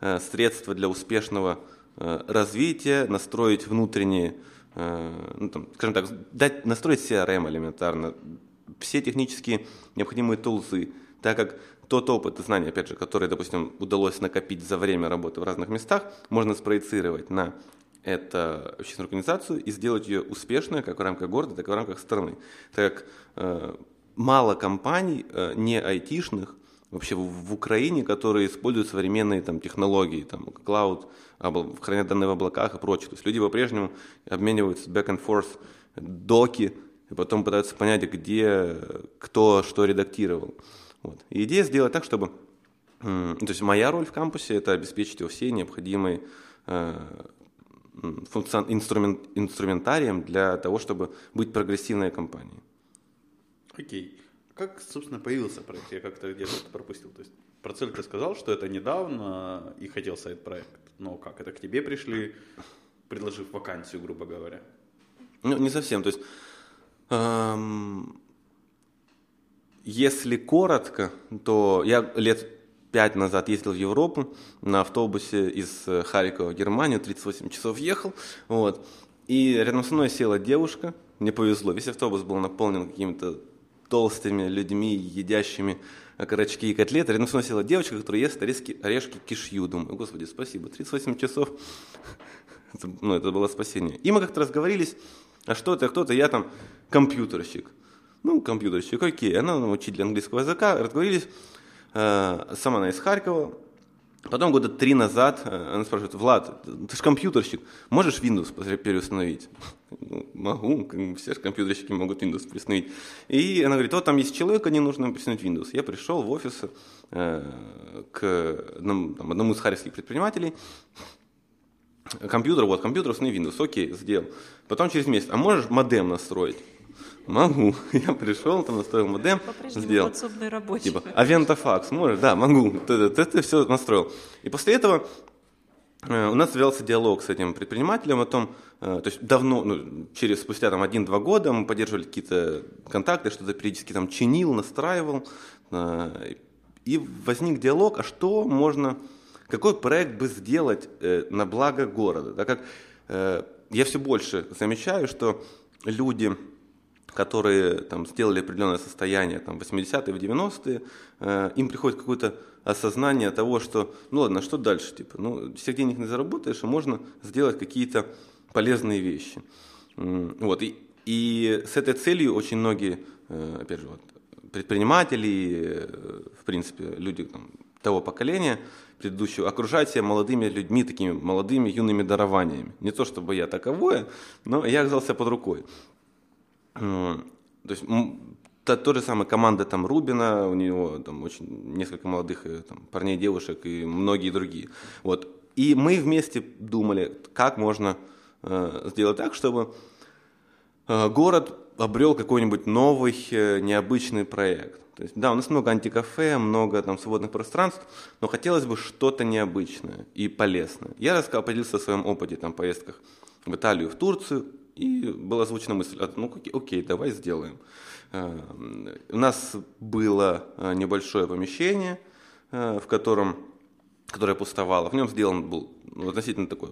э, 0.00 0.18
средства 0.18 0.74
для 0.74 0.88
успешного 0.88 1.60
э, 1.96 2.22
развития, 2.26 3.04
настроить 3.06 3.66
внутренние, 3.66 4.34
ну, 4.74 5.48
там, 5.48 5.68
скажем 5.74 5.94
так, 5.94 6.06
дать, 6.32 6.64
настроить 6.64 7.00
CRM 7.00 7.48
элементарно, 7.48 8.14
все 8.78 9.00
технические 9.02 9.66
необходимые 9.96 10.38
тулзы, 10.38 10.92
так 11.22 11.36
как 11.36 11.60
тот 11.88 12.08
опыт 12.08 12.38
и 12.38 12.42
знания, 12.42 12.68
опять 12.68 12.88
же, 12.88 12.94
которые, 12.94 13.28
допустим, 13.28 13.72
удалось 13.80 14.20
накопить 14.20 14.62
за 14.62 14.78
время 14.78 15.08
работы 15.08 15.40
в 15.40 15.44
разных 15.44 15.68
местах, 15.68 16.04
можно 16.28 16.54
спроецировать 16.54 17.30
на 17.30 17.52
эту 18.04 18.38
общественную 18.78 19.06
организацию 19.06 19.62
и 19.62 19.70
сделать 19.72 20.08
ее 20.08 20.22
успешной 20.22 20.82
как 20.82 20.98
в 20.98 21.02
рамках 21.02 21.28
города, 21.28 21.56
так 21.56 21.66
и 21.66 21.70
в 21.70 21.74
рамках 21.74 21.98
страны. 21.98 22.36
Так 22.74 22.94
как 22.94 23.06
э, 23.36 23.74
мало 24.14 24.54
компаний, 24.54 25.26
э, 25.28 25.54
не 25.56 25.80
айтишных, 25.80 26.54
вообще 26.90 27.14
в 27.14 27.52
Украине, 27.52 28.02
которые 28.02 28.46
используют 28.46 28.88
современные 28.88 29.42
там, 29.42 29.60
технологии, 29.60 30.22
там, 30.22 30.44
клауд, 30.44 31.08
хранят 31.38 32.08
данные 32.08 32.28
в 32.28 32.32
облаках 32.32 32.74
и 32.74 32.78
прочее. 32.78 33.08
То 33.10 33.14
есть 33.14 33.26
люди 33.26 33.38
по-прежнему 33.40 33.90
обмениваются 34.28 34.90
back 34.90 35.06
and 35.06 35.24
forth 35.24 35.58
доки, 35.96 36.72
и 37.10 37.14
потом 37.14 37.44
пытаются 37.44 37.74
понять, 37.74 38.02
где 38.02 38.76
кто 39.18 39.62
что 39.62 39.84
редактировал. 39.84 40.54
Вот. 41.02 41.24
И 41.30 41.44
идея 41.44 41.64
сделать 41.64 41.92
так, 41.92 42.04
чтобы... 42.04 42.30
То 43.00 43.36
есть 43.40 43.62
моя 43.62 43.90
роль 43.90 44.04
в 44.04 44.12
кампусе– 44.12 44.54
это 44.56 44.72
обеспечить 44.72 45.26
все 45.30 45.50
необходимые 45.50 46.20
э, 46.66 47.24
инструмент, 48.68 49.20
инструментарием 49.34 50.22
для 50.22 50.58
того, 50.58 50.78
чтобы 50.78 51.10
быть 51.32 51.52
прогрессивной 51.52 52.10
компанией. 52.10 52.60
Окей. 53.76 54.20
Как, 54.60 54.82
собственно, 54.82 55.18
появился 55.18 55.62
проект? 55.62 55.90
Я 55.90 56.00
как-то 56.00 56.34
где-то 56.34 56.54
это 56.54 56.68
пропустил. 56.70 57.08
То 57.12 57.20
есть 57.20 57.32
про 57.62 57.72
цель 57.72 57.92
ты 57.92 58.02
сказал, 58.02 58.36
что 58.36 58.52
это 58.52 58.68
недавно 58.68 59.72
и 59.80 59.88
хотел 59.88 60.18
сайт-проект. 60.18 60.68
Но 60.98 61.16
как? 61.16 61.40
Это 61.40 61.50
к 61.52 61.60
тебе 61.60 61.80
пришли, 61.80 62.34
предложив 63.08 63.50
вакансию, 63.52 64.02
грубо 64.02 64.26
говоря? 64.26 64.60
Ну, 65.42 65.56
не 65.56 65.70
совсем. 65.70 66.02
То 66.02 66.08
есть, 66.10 66.20
эм, 67.08 68.20
если 69.84 70.36
коротко, 70.36 71.10
то 71.42 71.82
я 71.86 72.12
лет 72.14 72.46
пять 72.92 73.16
назад 73.16 73.48
ездил 73.48 73.72
в 73.72 73.76
Европу 73.76 74.36
на 74.60 74.82
автобусе 74.82 75.48
из 75.48 75.86
Харькова 75.86 76.50
в 76.50 76.54
Германию, 76.54 77.00
38 77.00 77.48
часов 77.48 77.78
ехал, 77.78 78.12
вот, 78.48 78.86
и 79.26 79.54
рядом 79.54 79.84
со 79.84 79.94
мной 79.94 80.10
села 80.10 80.38
девушка, 80.38 80.92
мне 81.18 81.32
повезло, 81.32 81.72
весь 81.72 81.88
автобус 81.88 82.20
был 82.24 82.36
наполнен 82.36 82.90
какими-то 82.90 83.40
толстыми 83.90 84.48
людьми, 84.48 84.94
едящими 84.94 85.78
окорочки 86.16 86.66
и 86.66 86.74
котлеты. 86.74 87.12
Рядом 87.12 87.26
с 87.26 87.32
мной 87.32 87.42
села 87.42 87.64
девочка, 87.64 87.98
которая 87.98 88.22
ест 88.22 88.40
орешки, 88.40 88.78
орешки 88.82 89.18
кишью. 89.26 89.66
Думаю, 89.68 89.96
господи, 89.96 90.24
спасибо, 90.24 90.68
38 90.68 91.16
часов. 91.18 91.50
ну, 93.02 93.14
это 93.14 93.32
было 93.32 93.48
спасение. 93.48 93.96
И 93.98 94.12
мы 94.12 94.20
как-то 94.20 94.40
разговорились, 94.40 94.96
а 95.44 95.54
что 95.54 95.76
ты, 95.76 95.88
кто 95.88 96.04
ты, 96.04 96.14
я 96.14 96.28
там 96.28 96.46
компьютерщик. 96.88 97.70
Ну, 98.22 98.40
компьютерщик, 98.40 99.02
окей. 99.02 99.38
Она 99.38 99.58
ну, 99.58 99.70
учитель 99.70 100.02
английского 100.02 100.40
языка. 100.40 100.78
Разговорились. 100.78 101.26
Э, 101.94 102.54
сама 102.56 102.78
она 102.78 102.90
из 102.90 102.98
Харькова. 102.98 103.52
Потом 104.22 104.52
года 104.52 104.68
три 104.68 104.94
назад 104.94 105.42
э, 105.44 105.72
она 105.74 105.84
спрашивает, 105.84 106.14
Влад, 106.14 106.62
ты 106.62 106.96
же 106.96 107.02
компьютерщик, 107.02 107.60
можешь 107.88 108.20
Windows 108.20 108.76
переустановить? 108.76 109.48
«Ну, 109.98 110.26
могу, 110.34 110.88
все 111.16 111.34
же 111.34 111.40
компьютерщики 111.40 111.90
могут 111.90 112.22
Windows 112.22 112.46
переустановить. 112.46 112.92
И 113.28 113.62
она 113.62 113.74
говорит, 113.74 113.92
вот 113.92 114.04
там 114.04 114.18
есть 114.18 114.36
человек, 114.36 114.66
не 114.66 114.78
нужно 114.78 115.08
переустановить 115.08 115.42
Windows. 115.42 115.70
Я 115.72 115.82
пришел 115.82 116.22
в 116.22 116.30
офис 116.30 116.60
э, 117.10 117.50
к 118.12 118.64
одному, 118.76 119.14
там, 119.14 119.30
одному 119.30 119.52
из 119.52 119.60
харьковских 119.60 119.94
предпринимателей, 119.94 120.52
компьютер, 122.28 122.66
вот, 122.66 122.82
компьютер, 122.82 123.10
установи 123.12 123.38
Windows, 123.38 123.62
окей, 123.62 123.92
сделал. 123.92 124.26
Потом 124.68 124.90
через 124.90 125.06
месяц, 125.06 125.28
а 125.30 125.36
можешь 125.36 125.70
модем 125.70 126.08
настроить? 126.08 126.56
Могу. 127.30 127.74
Я 127.92 128.12
пришел, 128.12 128.62
там 128.64 128.76
настроил 128.76 129.06
модем, 129.06 129.40
сделал. 129.68 130.08
подсобный 130.08 130.48
рабочий. 130.48 130.84
Типа, 130.84 131.02
авентофакс, 131.14 131.92
можешь? 131.92 132.18
Да, 132.18 132.34
могу. 132.34 132.72
Ты, 132.80 133.08
ты, 133.10 133.24
ты 133.24 133.40
все 133.42 133.64
настроил. 133.66 134.10
И 134.42 134.48
после 134.48 134.74
этого 134.74 135.06
э, 136.08 136.28
у 136.28 136.34
нас 136.34 136.52
завелся 136.52 136.82
диалог 136.82 137.22
с 137.22 137.28
этим 137.28 137.54
предпринимателем 137.54 138.20
о 138.20 138.26
том, 138.26 138.50
э, 138.80 139.00
то 139.00 139.08
есть 139.08 139.24
давно, 139.24 139.62
ну, 139.62 140.06
через 140.12 140.40
спустя 140.40 140.70
там 140.70 140.82
один-два 140.82 141.20
года 141.20 141.52
мы 141.52 141.66
поддерживали 141.66 142.02
какие-то 142.02 142.64
контакты, 142.88 143.30
что-то 143.30 143.54
периодически 143.54 143.92
там 143.92 144.08
чинил, 144.08 144.52
настраивал, 144.52 145.24
э, 145.70 146.34
и 146.84 146.98
возник 146.98 147.60
диалог, 147.60 148.00
а 148.00 148.02
что 148.02 148.42
можно, 148.42 148.98
какой 149.46 149.76
проект 149.78 150.18
бы 150.18 150.26
сделать 150.26 150.88
на 151.30 151.46
благо 151.46 151.86
города, 151.86 152.32
так 152.32 152.48
как 152.48 152.60
я 153.70 153.84
все 153.84 153.98
больше 153.98 154.46
замечаю, 154.58 155.06
что 155.06 155.44
люди 155.84 156.34
которые 157.12 157.78
там, 157.78 158.06
сделали 158.06 158.40
определенное 158.40 158.78
состояние 158.78 159.38
там, 159.38 159.58
в 159.58 159.62
80-е, 159.62 160.12
в 160.12 160.16
90-е, 160.16 160.82
э, 161.20 161.50
им 161.56 161.68
приходит 161.68 161.98
какое-то 161.98 162.34
осознание 162.64 163.30
того, 163.30 163.60
что, 163.60 163.94
ну 164.10 164.20
ладно, 164.20 164.42
что 164.42 164.56
дальше, 164.58 164.94
типа, 164.94 165.20
ну, 165.20 165.54
всех 165.54 165.76
денег 165.76 165.98
не 165.98 166.06
заработаешь, 166.06 166.62
а 166.62 166.66
можно 166.66 167.00
сделать 167.22 167.58
какие-то 167.58 168.06
полезные 168.52 169.00
вещи. 169.00 169.42
Вот, 169.96 170.62
и, 170.62 170.76
и 171.04 171.64
с 171.66 171.76
этой 171.76 171.94
целью 171.94 172.34
очень 172.34 172.58
многие, 172.58 173.00
э, 173.28 173.58
опять 173.62 173.80
же, 173.80 173.88
вот, 173.88 174.00
предприниматели, 174.52 175.62
э, 175.62 176.22
в 176.40 176.44
принципе, 176.44 176.84
люди 176.98 177.24
там, 177.24 177.50
того 177.82 178.00
поколения 178.00 178.58
предыдущего, 178.98 179.48
окружают 179.48 179.88
себя 179.88 180.02
молодыми 180.02 180.46
людьми, 180.46 180.84
такими 180.84 181.12
молодыми 181.12 181.70
юными 181.70 182.02
дарованиями. 182.02 182.72
Не 182.80 182.90
то 182.90 183.04
чтобы 183.04 183.34
я 183.34 183.46
таковое, 183.46 184.06
но 184.44 184.66
я 184.66 184.80
оказался 184.82 185.14
под 185.14 185.28
рукой. 185.28 185.64
То 186.74 187.24
есть 187.68 187.84
та, 188.64 188.76
то 188.76 188.94
же 188.94 189.00
самое 189.00 189.28
команда 189.28 189.64
там 189.64 189.86
Рубина, 189.86 190.48
у 190.48 190.54
него 190.54 190.98
там 190.98 191.22
очень 191.22 191.46
несколько 191.76 192.08
молодых 192.08 192.46
э, 192.46 192.62
там, 192.62 192.86
парней, 192.90 193.16
девушек 193.16 193.66
и 193.66 193.84
многие 193.84 194.30
другие. 194.30 194.68
Вот. 195.02 195.28
И 195.56 195.74
мы 195.74 195.98
вместе 195.98 196.40
думали, 196.58 197.18
как 197.32 197.58
можно 197.58 197.96
э, 198.42 198.88
сделать 198.90 199.16
так, 199.16 199.34
чтобы 199.34 199.74
э, 200.88 201.08
город 201.08 201.58
обрел 201.78 202.14
какой-нибудь 202.14 202.66
новый, 202.66 203.14
э, 203.30 203.60
необычный 203.60 204.24
проект. 204.24 204.80
То 204.94 205.04
есть, 205.04 205.14
да, 205.16 205.32
у 205.32 205.34
нас 205.34 205.48
много 205.48 205.70
антикафе, 205.70 206.36
много 206.36 206.82
там 206.82 206.98
свободных 206.98 207.30
пространств, 207.30 207.80
но 208.20 208.28
хотелось 208.28 208.66
бы 208.66 208.76
что-то 208.76 209.24
необычное 209.24 210.06
и 210.14 210.28
полезное. 210.28 210.92
Я 210.98 211.16
рассказал, 211.16 211.42
поделился 211.42 211.78
о 211.78 211.80
своем 211.80 212.04
опыте, 212.06 212.36
там, 212.36 212.52
поездках 212.52 213.00
в 213.46 213.54
Италию, 213.54 213.88
в 213.88 213.94
Турцию, 213.94 214.46
и 214.74 215.10
была 215.12 215.42
озвучена 215.42 215.74
мысль, 215.74 215.96
«А, 216.00 216.12
ну 216.16 216.32
окей, 216.34 216.52
окей, 216.52 216.82
давай 216.82 217.10
сделаем. 217.10 217.58
Э, 218.12 218.96
у 219.08 219.16
нас 219.16 219.56
было 219.78 220.44
э, 220.56 220.74
небольшое 220.74 221.26
помещение, 221.26 222.00
э, 222.50 222.78
в 222.82 222.86
котором, 222.86 223.36
которое 224.06 224.34
пустовало. 224.34 224.90
В 224.90 224.94
нем 224.94 225.08
сделан 225.08 225.48
был 225.48 225.72
относительно 226.08 226.46
такой 226.46 226.70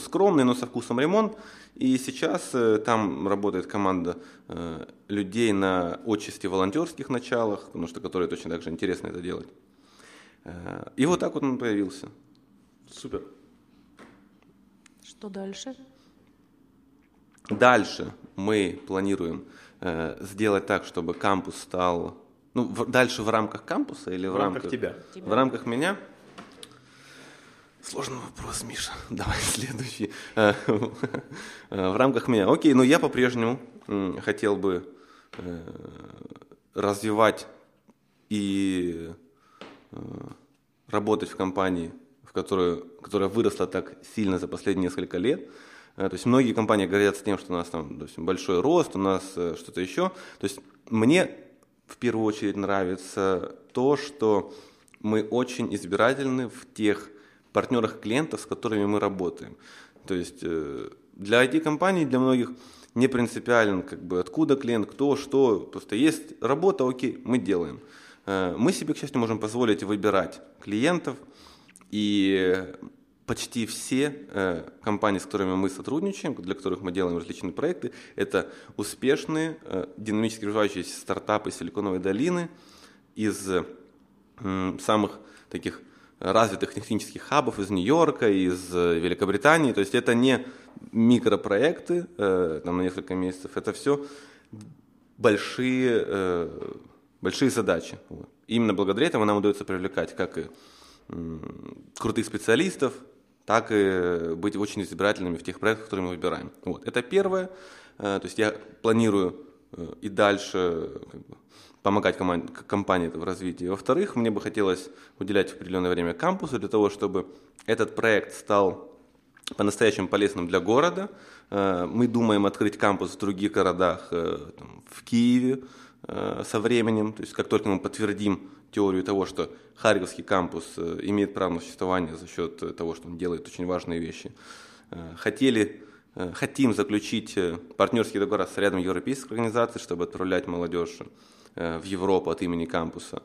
скромный, 0.00 0.44
но 0.44 0.54
со 0.54 0.66
вкусом 0.66 1.00
ремонт. 1.00 1.36
И 1.74 1.98
сейчас 1.98 2.54
там 2.84 3.26
работает 3.26 3.66
команда 3.66 4.18
людей 5.08 5.52
на 5.52 6.00
отчасти 6.06 6.46
волонтерских 6.46 7.08
началах, 7.08 7.66
потому 7.66 7.88
что 7.88 8.00
которые 8.00 8.28
точно 8.28 8.50
так 8.50 8.62
же 8.62 8.70
интересно 8.70 9.08
это 9.08 9.20
делать. 9.20 9.48
И 10.96 11.06
вот 11.06 11.18
так 11.18 11.34
вот 11.34 11.42
он 11.42 11.58
появился. 11.58 12.08
Супер. 12.88 13.24
Что 15.02 15.28
дальше? 15.28 15.74
Дальше 17.50 18.12
мы 18.36 18.80
планируем 18.86 19.44
э, 19.80 20.16
сделать 20.20 20.66
так, 20.66 20.84
чтобы 20.84 21.12
кампус 21.14 21.56
стал, 21.56 22.16
ну, 22.54 22.64
в- 22.64 22.90
дальше 22.90 23.22
в 23.22 23.28
рамках 23.28 23.64
кампуса 23.64 24.12
или 24.12 24.26
в, 24.26 24.32
В 24.32 24.36
рамках 24.36 24.70
тебя. 24.70 24.94
В 25.14 25.32
рамках 25.32 25.66
меня? 25.66 25.96
Сложный 27.82 28.16
вопрос, 28.16 28.62
Миша. 28.64 28.92
Давай 29.10 29.36
следующий. 29.40 30.10
Э, 30.36 30.54
э, 30.66 31.88
В 31.90 31.96
рамках 31.96 32.28
меня. 32.28 32.50
Окей, 32.50 32.72
но 32.72 32.82
я 32.82 32.98
по-прежнему 32.98 33.60
хотел 34.22 34.56
бы 34.56 34.88
э, 35.36 35.62
развивать 36.74 37.46
и 38.30 39.12
работать 40.88 41.28
в 41.28 41.36
компании, 41.36 41.92
в 42.24 42.32
которую, 42.32 42.86
которая 43.02 43.28
выросла 43.28 43.66
так 43.66 43.96
сильно 44.16 44.38
за 44.38 44.48
последние 44.48 44.84
несколько 44.88 45.18
лет. 45.18 45.48
Э, 45.96 46.08
То 46.08 46.14
есть 46.14 46.26
многие 46.26 46.52
компании 46.52 46.86
гордятся 46.86 47.24
тем, 47.24 47.38
что 47.38 47.52
у 47.52 47.56
нас 47.56 47.68
там 47.68 47.98
допустим, 47.98 48.26
большой 48.26 48.60
рост, 48.60 48.96
у 48.96 48.98
нас 48.98 49.22
э, 49.36 49.54
что-то 49.58 49.80
еще. 49.80 50.10
То 50.38 50.44
есть 50.44 50.60
мне 50.90 51.30
в 51.86 51.96
первую 51.96 52.24
очередь 52.24 52.56
нравится 52.56 53.56
то, 53.72 53.96
что 53.96 54.54
мы 55.00 55.22
очень 55.22 55.74
избирательны 55.74 56.48
в 56.48 56.66
тех 56.74 57.10
партнерах 57.52 58.00
клиентов, 58.00 58.40
с 58.40 58.46
которыми 58.46 58.86
мы 58.86 59.00
работаем. 59.00 59.56
То 60.06 60.14
есть 60.14 60.40
э, 60.42 60.90
для 61.14 61.44
IT-компаний, 61.44 62.04
для 62.04 62.18
многих 62.18 62.50
не 62.94 63.08
принципиален, 63.08 63.82
как 63.82 64.02
бы, 64.02 64.20
откуда 64.20 64.56
клиент, 64.56 64.90
кто, 64.90 65.16
что. 65.16 65.60
Просто 65.60 65.96
есть 65.96 66.40
работа, 66.40 66.88
окей, 66.88 67.20
мы 67.24 67.38
делаем. 67.38 67.80
Мы 68.26 68.72
себе, 68.72 68.94
к 68.94 68.96
счастью, 68.96 69.20
можем 69.20 69.38
позволить 69.38 69.82
выбирать 69.82 70.40
клиентов, 70.60 71.16
и 71.90 72.66
почти 73.26 73.64
все 73.66 74.26
э, 74.30 74.68
компании, 74.82 75.18
с 75.18 75.24
которыми 75.24 75.54
мы 75.54 75.70
сотрудничаем, 75.70 76.34
для 76.34 76.54
которых 76.54 76.82
мы 76.82 76.92
делаем 76.92 77.16
различные 77.16 77.52
проекты, 77.52 77.92
это 78.16 78.50
успешные, 78.76 79.56
э, 79.62 79.86
динамически 79.96 80.44
развивающиеся 80.44 81.00
стартапы 81.00 81.50
Силиконовой 81.50 81.98
долины 81.98 82.50
из 83.14 83.48
самых 84.80 85.20
таких 85.48 85.80
развитых 86.18 86.74
технических 86.74 87.22
хабов 87.22 87.60
из 87.60 87.70
Нью-Йорка, 87.70 88.28
из 88.28 88.74
э, 88.74 88.98
Великобритании. 88.98 89.72
То 89.72 89.80
есть 89.80 89.94
это 89.94 90.14
не 90.14 90.44
микропроекты 90.90 92.04
там, 92.16 92.78
на 92.78 92.82
несколько 92.82 93.14
месяцев, 93.14 93.56
это 93.56 93.72
все 93.72 94.04
большие, 95.16 96.50
большие 97.20 97.50
задачи. 97.50 97.96
Именно 98.48 98.74
благодаря 98.74 99.06
этому 99.06 99.24
нам 99.24 99.36
удается 99.36 99.64
привлекать 99.64 100.16
как 100.16 100.36
и 100.36 100.46
крутых 101.96 102.26
специалистов, 102.26 102.92
так 103.46 103.66
и 103.70 104.34
быть 104.36 104.56
очень 104.56 104.82
избирательными 104.82 105.36
в 105.36 105.42
тех 105.42 105.60
проектах, 105.60 105.84
которые 105.86 106.04
мы 106.04 106.10
выбираем. 106.10 106.50
Вот. 106.64 106.86
Это 106.88 107.02
первое. 107.02 107.50
Э, 107.98 108.18
То 108.20 108.24
есть 108.24 108.38
я 108.38 108.54
планирую 108.82 109.46
э, 109.72 109.86
и 110.00 110.08
дальше 110.08 110.90
как 111.10 111.20
бы, 111.20 111.36
помогать 111.82 112.16
коман- 112.16 112.48
к- 112.48 112.66
компании 112.66 113.08
в 113.08 113.22
развитии. 113.24 113.66
Во-вторых, 113.66 114.16
мне 114.16 114.30
бы 114.30 114.40
хотелось 114.40 114.88
уделять 115.18 115.52
определенное 115.52 115.90
время 115.90 116.14
кампусу 116.14 116.58
для 116.58 116.68
того, 116.68 116.88
чтобы 116.88 117.26
этот 117.66 117.94
проект 117.94 118.32
стал 118.34 118.90
по-настоящему 119.56 120.08
полезным 120.08 120.48
для 120.48 120.60
города. 120.60 121.10
Э, 121.50 121.86
Мы 121.86 122.06
думаем 122.08 122.46
открыть 122.46 122.78
кампус 122.78 123.14
в 123.14 123.18
других 123.18 123.52
городах, 123.52 124.08
в 124.10 125.02
Киеве 125.04 125.64
со 126.44 126.60
временем. 126.60 127.12
То 127.12 127.22
есть 127.22 127.32
как 127.34 127.48
только 127.48 127.68
мы 127.68 127.78
подтвердим 127.80 128.50
теорию 128.74 129.04
того, 129.04 129.24
что 129.24 129.50
Харьковский 129.76 130.24
кампус 130.24 130.74
э, 130.76 130.98
имеет 131.02 131.32
право 131.32 131.54
на 131.54 131.60
существование 131.60 132.16
за 132.16 132.26
счет 132.26 132.62
э, 132.62 132.70
того, 132.70 132.94
что 132.94 133.08
он 133.08 133.16
делает 133.16 133.46
очень 133.46 133.66
важные 133.66 134.00
вещи. 134.00 134.32
Э, 134.90 135.14
Хотели, 135.16 135.82
хотим 136.34 136.74
заключить 136.74 137.36
партнерские 137.76 138.20
договора 138.20 138.46
с 138.46 138.56
рядом 138.56 138.78
европейских 138.78 139.32
организаций, 139.32 139.80
чтобы 139.80 140.04
отправлять 140.04 140.46
молодежь 140.46 140.98
в 141.56 141.82
Европу 141.82 142.30
от 142.30 142.40
имени 142.40 142.66
кампуса. 142.66 143.20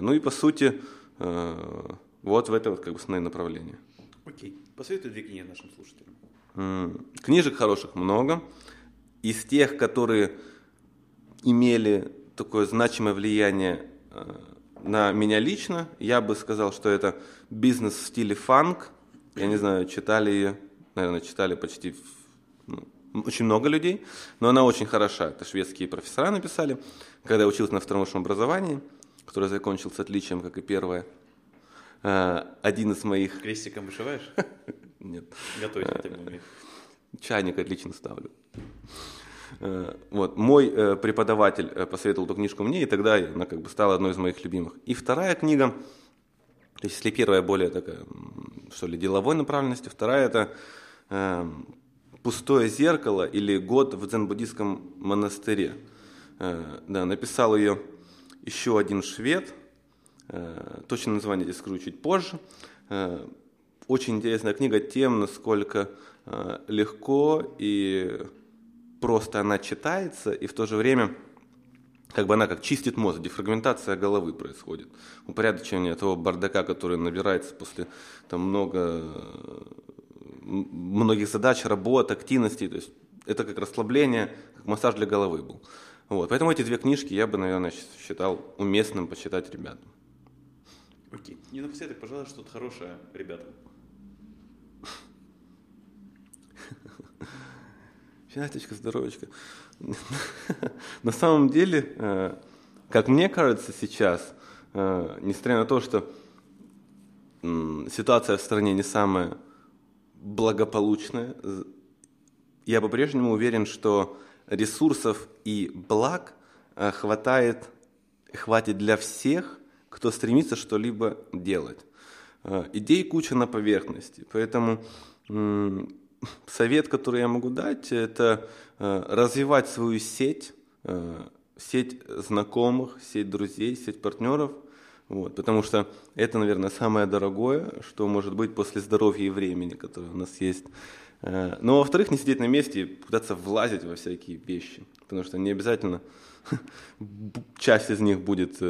Ну 0.00 0.12
и 0.12 0.18
по 0.18 0.32
сути, 0.32 0.80
вот 1.18 2.48
в 2.48 2.52
это 2.52 2.70
вот 2.70 2.80
как 2.80 2.94
бы 2.94 2.98
основные 2.98 3.20
направления. 3.20 3.78
Окей. 4.24 4.58
Посоветуй 4.74 5.12
две 5.12 5.22
книги 5.22 5.42
нашим 5.42 5.70
слушателям. 5.76 7.06
Книжек 7.22 7.56
хороших 7.56 7.94
много. 7.94 8.42
Из 9.22 9.44
тех, 9.44 9.76
которые 9.76 10.32
имели 11.44 12.12
такое 12.34 12.66
значимое 12.66 13.14
влияние 13.14 13.88
на 14.86 15.12
меня 15.12 15.38
лично, 15.38 15.88
я 15.98 16.20
бы 16.20 16.34
сказал, 16.34 16.72
что 16.72 16.88
это 16.88 17.16
бизнес 17.50 17.94
в 17.94 18.06
стиле 18.06 18.34
фанк. 18.34 18.90
Я 19.34 19.46
не 19.46 19.56
знаю, 19.56 19.86
читали 19.86 20.30
ее, 20.30 20.58
наверное, 20.94 21.20
читали 21.20 21.54
почти 21.54 21.94
ну, 22.66 22.86
очень 23.24 23.44
много 23.44 23.68
людей, 23.68 24.04
но 24.40 24.48
она 24.48 24.64
очень 24.64 24.86
хороша. 24.86 25.28
Это 25.28 25.44
шведские 25.44 25.88
профессора 25.88 26.30
написали, 26.30 26.78
когда 27.24 27.42
я 27.42 27.48
учился 27.48 27.74
на 27.74 27.80
втором 27.80 28.02
высшем 28.04 28.20
образовании, 28.22 28.80
которое 29.24 29.48
закончил 29.48 29.90
с 29.90 30.00
отличием, 30.00 30.40
как 30.40 30.58
и 30.58 30.62
первое. 30.62 31.06
Э, 32.02 32.44
Один 32.62 32.92
из 32.92 33.04
моих... 33.04 33.40
Крестиком 33.40 33.86
вышиваешь? 33.86 34.30
Нет. 35.00 35.24
Готовить 35.60 35.88
умеешь. 36.04 36.42
Чайник 37.20 37.58
отлично 37.58 37.92
ставлю. 37.92 38.30
Э, 39.60 39.96
Вот, 40.10 40.36
мой 40.36 40.68
э, 40.68 40.96
преподаватель 40.96 41.70
э, 41.74 41.86
посоветовал 41.86 42.26
эту 42.26 42.34
книжку 42.34 42.62
мне, 42.62 42.82
и 42.82 42.86
тогда 42.86 43.14
она 43.14 43.46
как 43.46 43.60
бы 43.60 43.68
стала 43.68 43.94
одной 43.94 44.12
из 44.12 44.16
моих 44.16 44.42
любимых. 44.44 44.74
И 44.86 44.94
вторая 44.94 45.34
книга, 45.34 45.68
то 45.68 46.84
есть 46.84 46.96
если 46.96 47.10
первая 47.10 47.42
более 47.42 47.70
такая, 47.70 48.04
что 48.74 48.86
ли, 48.86 48.98
деловой 48.98 49.34
направленности, 49.34 49.88
вторая 49.88 50.26
это 50.28 50.52
«Пустое 52.22 52.68
зеркало» 52.68 53.24
или 53.24 53.58
«Год 53.58 53.94
в 53.94 54.06
дзен-буддийском 54.06 54.94
монастыре». 54.98 55.74
Да, 56.38 57.04
написал 57.06 57.56
ее 57.56 57.80
еще 58.42 58.78
один 58.78 59.02
швед, 59.02 59.54
Точное 60.88 61.14
название 61.14 61.44
здесь 61.44 61.58
скажу 61.58 61.78
чуть 61.78 62.02
позже. 62.02 62.40
Очень 63.86 64.16
интересная 64.16 64.54
книга 64.54 64.80
тем, 64.80 65.20
насколько 65.20 65.88
легко 66.66 67.54
и 67.58 68.26
просто 69.00 69.40
она 69.40 69.58
читается, 69.58 70.32
и 70.32 70.46
в 70.46 70.52
то 70.52 70.66
же 70.66 70.76
время 70.76 71.14
как 72.12 72.26
бы 72.26 72.34
она 72.34 72.46
как 72.46 72.62
чистит 72.62 72.96
мозг, 72.96 73.20
дефрагментация 73.20 73.96
головы 73.96 74.32
происходит, 74.32 74.88
упорядочение 75.26 75.94
того 75.94 76.16
бардака, 76.16 76.62
который 76.62 76.96
набирается 76.96 77.54
после 77.54 77.86
там 78.28 78.40
много 78.40 79.04
многих 80.46 81.28
задач, 81.28 81.64
работ, 81.64 82.10
активностей, 82.10 82.68
то 82.68 82.76
есть 82.76 82.90
это 83.26 83.44
как 83.44 83.58
расслабление, 83.58 84.34
как 84.54 84.66
массаж 84.66 84.94
для 84.94 85.06
головы 85.06 85.42
был. 85.42 85.60
Вот. 86.08 86.28
Поэтому 86.28 86.52
эти 86.52 86.62
две 86.62 86.78
книжки 86.78 87.12
я 87.12 87.26
бы, 87.26 87.36
наверное, 87.36 87.72
считал 87.98 88.54
уместным 88.58 89.08
почитать 89.08 89.52
ребятам. 89.52 89.88
Окей. 91.10 91.36
И 91.50 91.60
напоследок, 91.60 91.98
пожалуй, 91.98 92.26
что-то 92.26 92.50
хорошее, 92.50 92.96
ребята. 93.12 93.46
Счастьечко, 98.36 98.74
здоровечко. 98.74 99.28
На 101.02 101.10
самом 101.10 101.48
деле, 101.48 101.94
э, 101.96 102.34
как 102.90 103.08
мне 103.08 103.30
кажется 103.30 103.72
сейчас, 103.72 104.34
э, 104.74 105.18
несмотря 105.22 105.56
на 105.56 105.64
то, 105.64 105.80
что 105.80 106.06
ситуация 107.40 108.36
в 108.36 108.42
стране 108.42 108.74
не 108.74 108.82
самая 108.82 109.38
благополучная, 110.16 111.34
я 112.66 112.82
по-прежнему 112.82 113.32
уверен, 113.32 113.64
что 113.64 114.20
ресурсов 114.48 115.28
и 115.46 115.72
благ 115.72 116.34
э, 116.74 116.90
хватает, 116.90 117.64
хватит 118.34 118.76
для 118.76 118.98
всех, 118.98 119.58
кто 119.88 120.10
стремится 120.10 120.56
что-либо 120.56 121.16
делать. 121.32 121.78
Идей 122.74 123.02
куча 123.02 123.34
на 123.34 123.46
поверхности, 123.46 124.26
поэтому 124.30 124.84
совет, 126.46 126.88
который 126.88 127.20
я 127.20 127.28
могу 127.28 127.50
дать, 127.50 127.92
это 127.92 128.48
э, 128.78 129.04
развивать 129.08 129.68
свою 129.68 129.98
сеть, 129.98 130.52
э, 130.84 131.22
сеть 131.56 132.00
знакомых, 132.08 132.98
сеть 133.02 133.30
друзей, 133.30 133.76
сеть 133.76 134.00
партнеров, 134.02 134.52
вот, 135.08 135.34
потому 135.36 135.62
что 135.62 135.88
это, 136.14 136.38
наверное, 136.38 136.70
самое 136.70 137.06
дорогое, 137.06 137.72
что 137.88 138.08
может 138.08 138.34
быть 138.34 138.54
после 138.54 138.80
здоровья 138.80 139.26
и 139.26 139.30
времени, 139.30 139.74
которое 139.74 140.10
у 140.10 140.16
нас 140.16 140.40
есть. 140.40 140.64
Э, 141.22 141.56
Но, 141.60 141.78
во-вторых, 141.78 142.10
не 142.10 142.18
сидеть 142.18 142.40
на 142.40 142.48
месте 142.48 142.82
и 142.82 142.84
пытаться 142.84 143.34
влазить 143.34 143.84
во 143.84 143.94
всякие 143.94 144.36
вещи, 144.36 144.84
потому 145.00 145.24
что 145.24 145.38
не 145.38 145.50
обязательно 145.50 146.00
часть 147.58 147.90
из 147.90 148.00
них 148.00 148.20
будет 148.20 148.60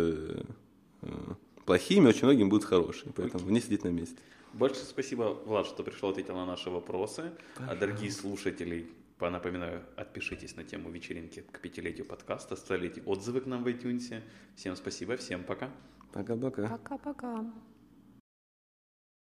плохими, 1.66 2.08
очень 2.08 2.24
многим 2.24 2.48
будут 2.48 2.64
хорошими, 2.64 3.12
поэтому 3.14 3.50
не 3.50 3.60
сидеть 3.60 3.84
на 3.84 3.88
месте. 3.88 4.16
Большое 4.58 4.86
спасибо, 4.86 5.34
Влад, 5.44 5.66
что 5.66 5.82
пришел, 5.82 6.08
ответил 6.08 6.34
на 6.34 6.46
наши 6.46 6.70
вопросы. 6.70 7.30
А 7.58 7.74
дорогие 7.76 8.10
слушатели, 8.10 8.88
по- 9.18 9.28
напоминаю, 9.28 9.82
отпишитесь 9.96 10.56
на 10.56 10.64
тему 10.64 10.88
вечеринки 10.90 11.44
к 11.52 11.60
пятилетию 11.60 12.06
подкаста, 12.06 12.54
оставляйте 12.54 13.02
отзывы 13.02 13.42
к 13.42 13.46
нам 13.46 13.64
в 13.64 13.66
iTunes. 13.68 14.22
Всем 14.54 14.74
спасибо, 14.76 15.16
всем 15.18 15.44
пока. 15.44 15.70
Пока-пока. 16.12 16.68
Пока-пока. 16.68 17.44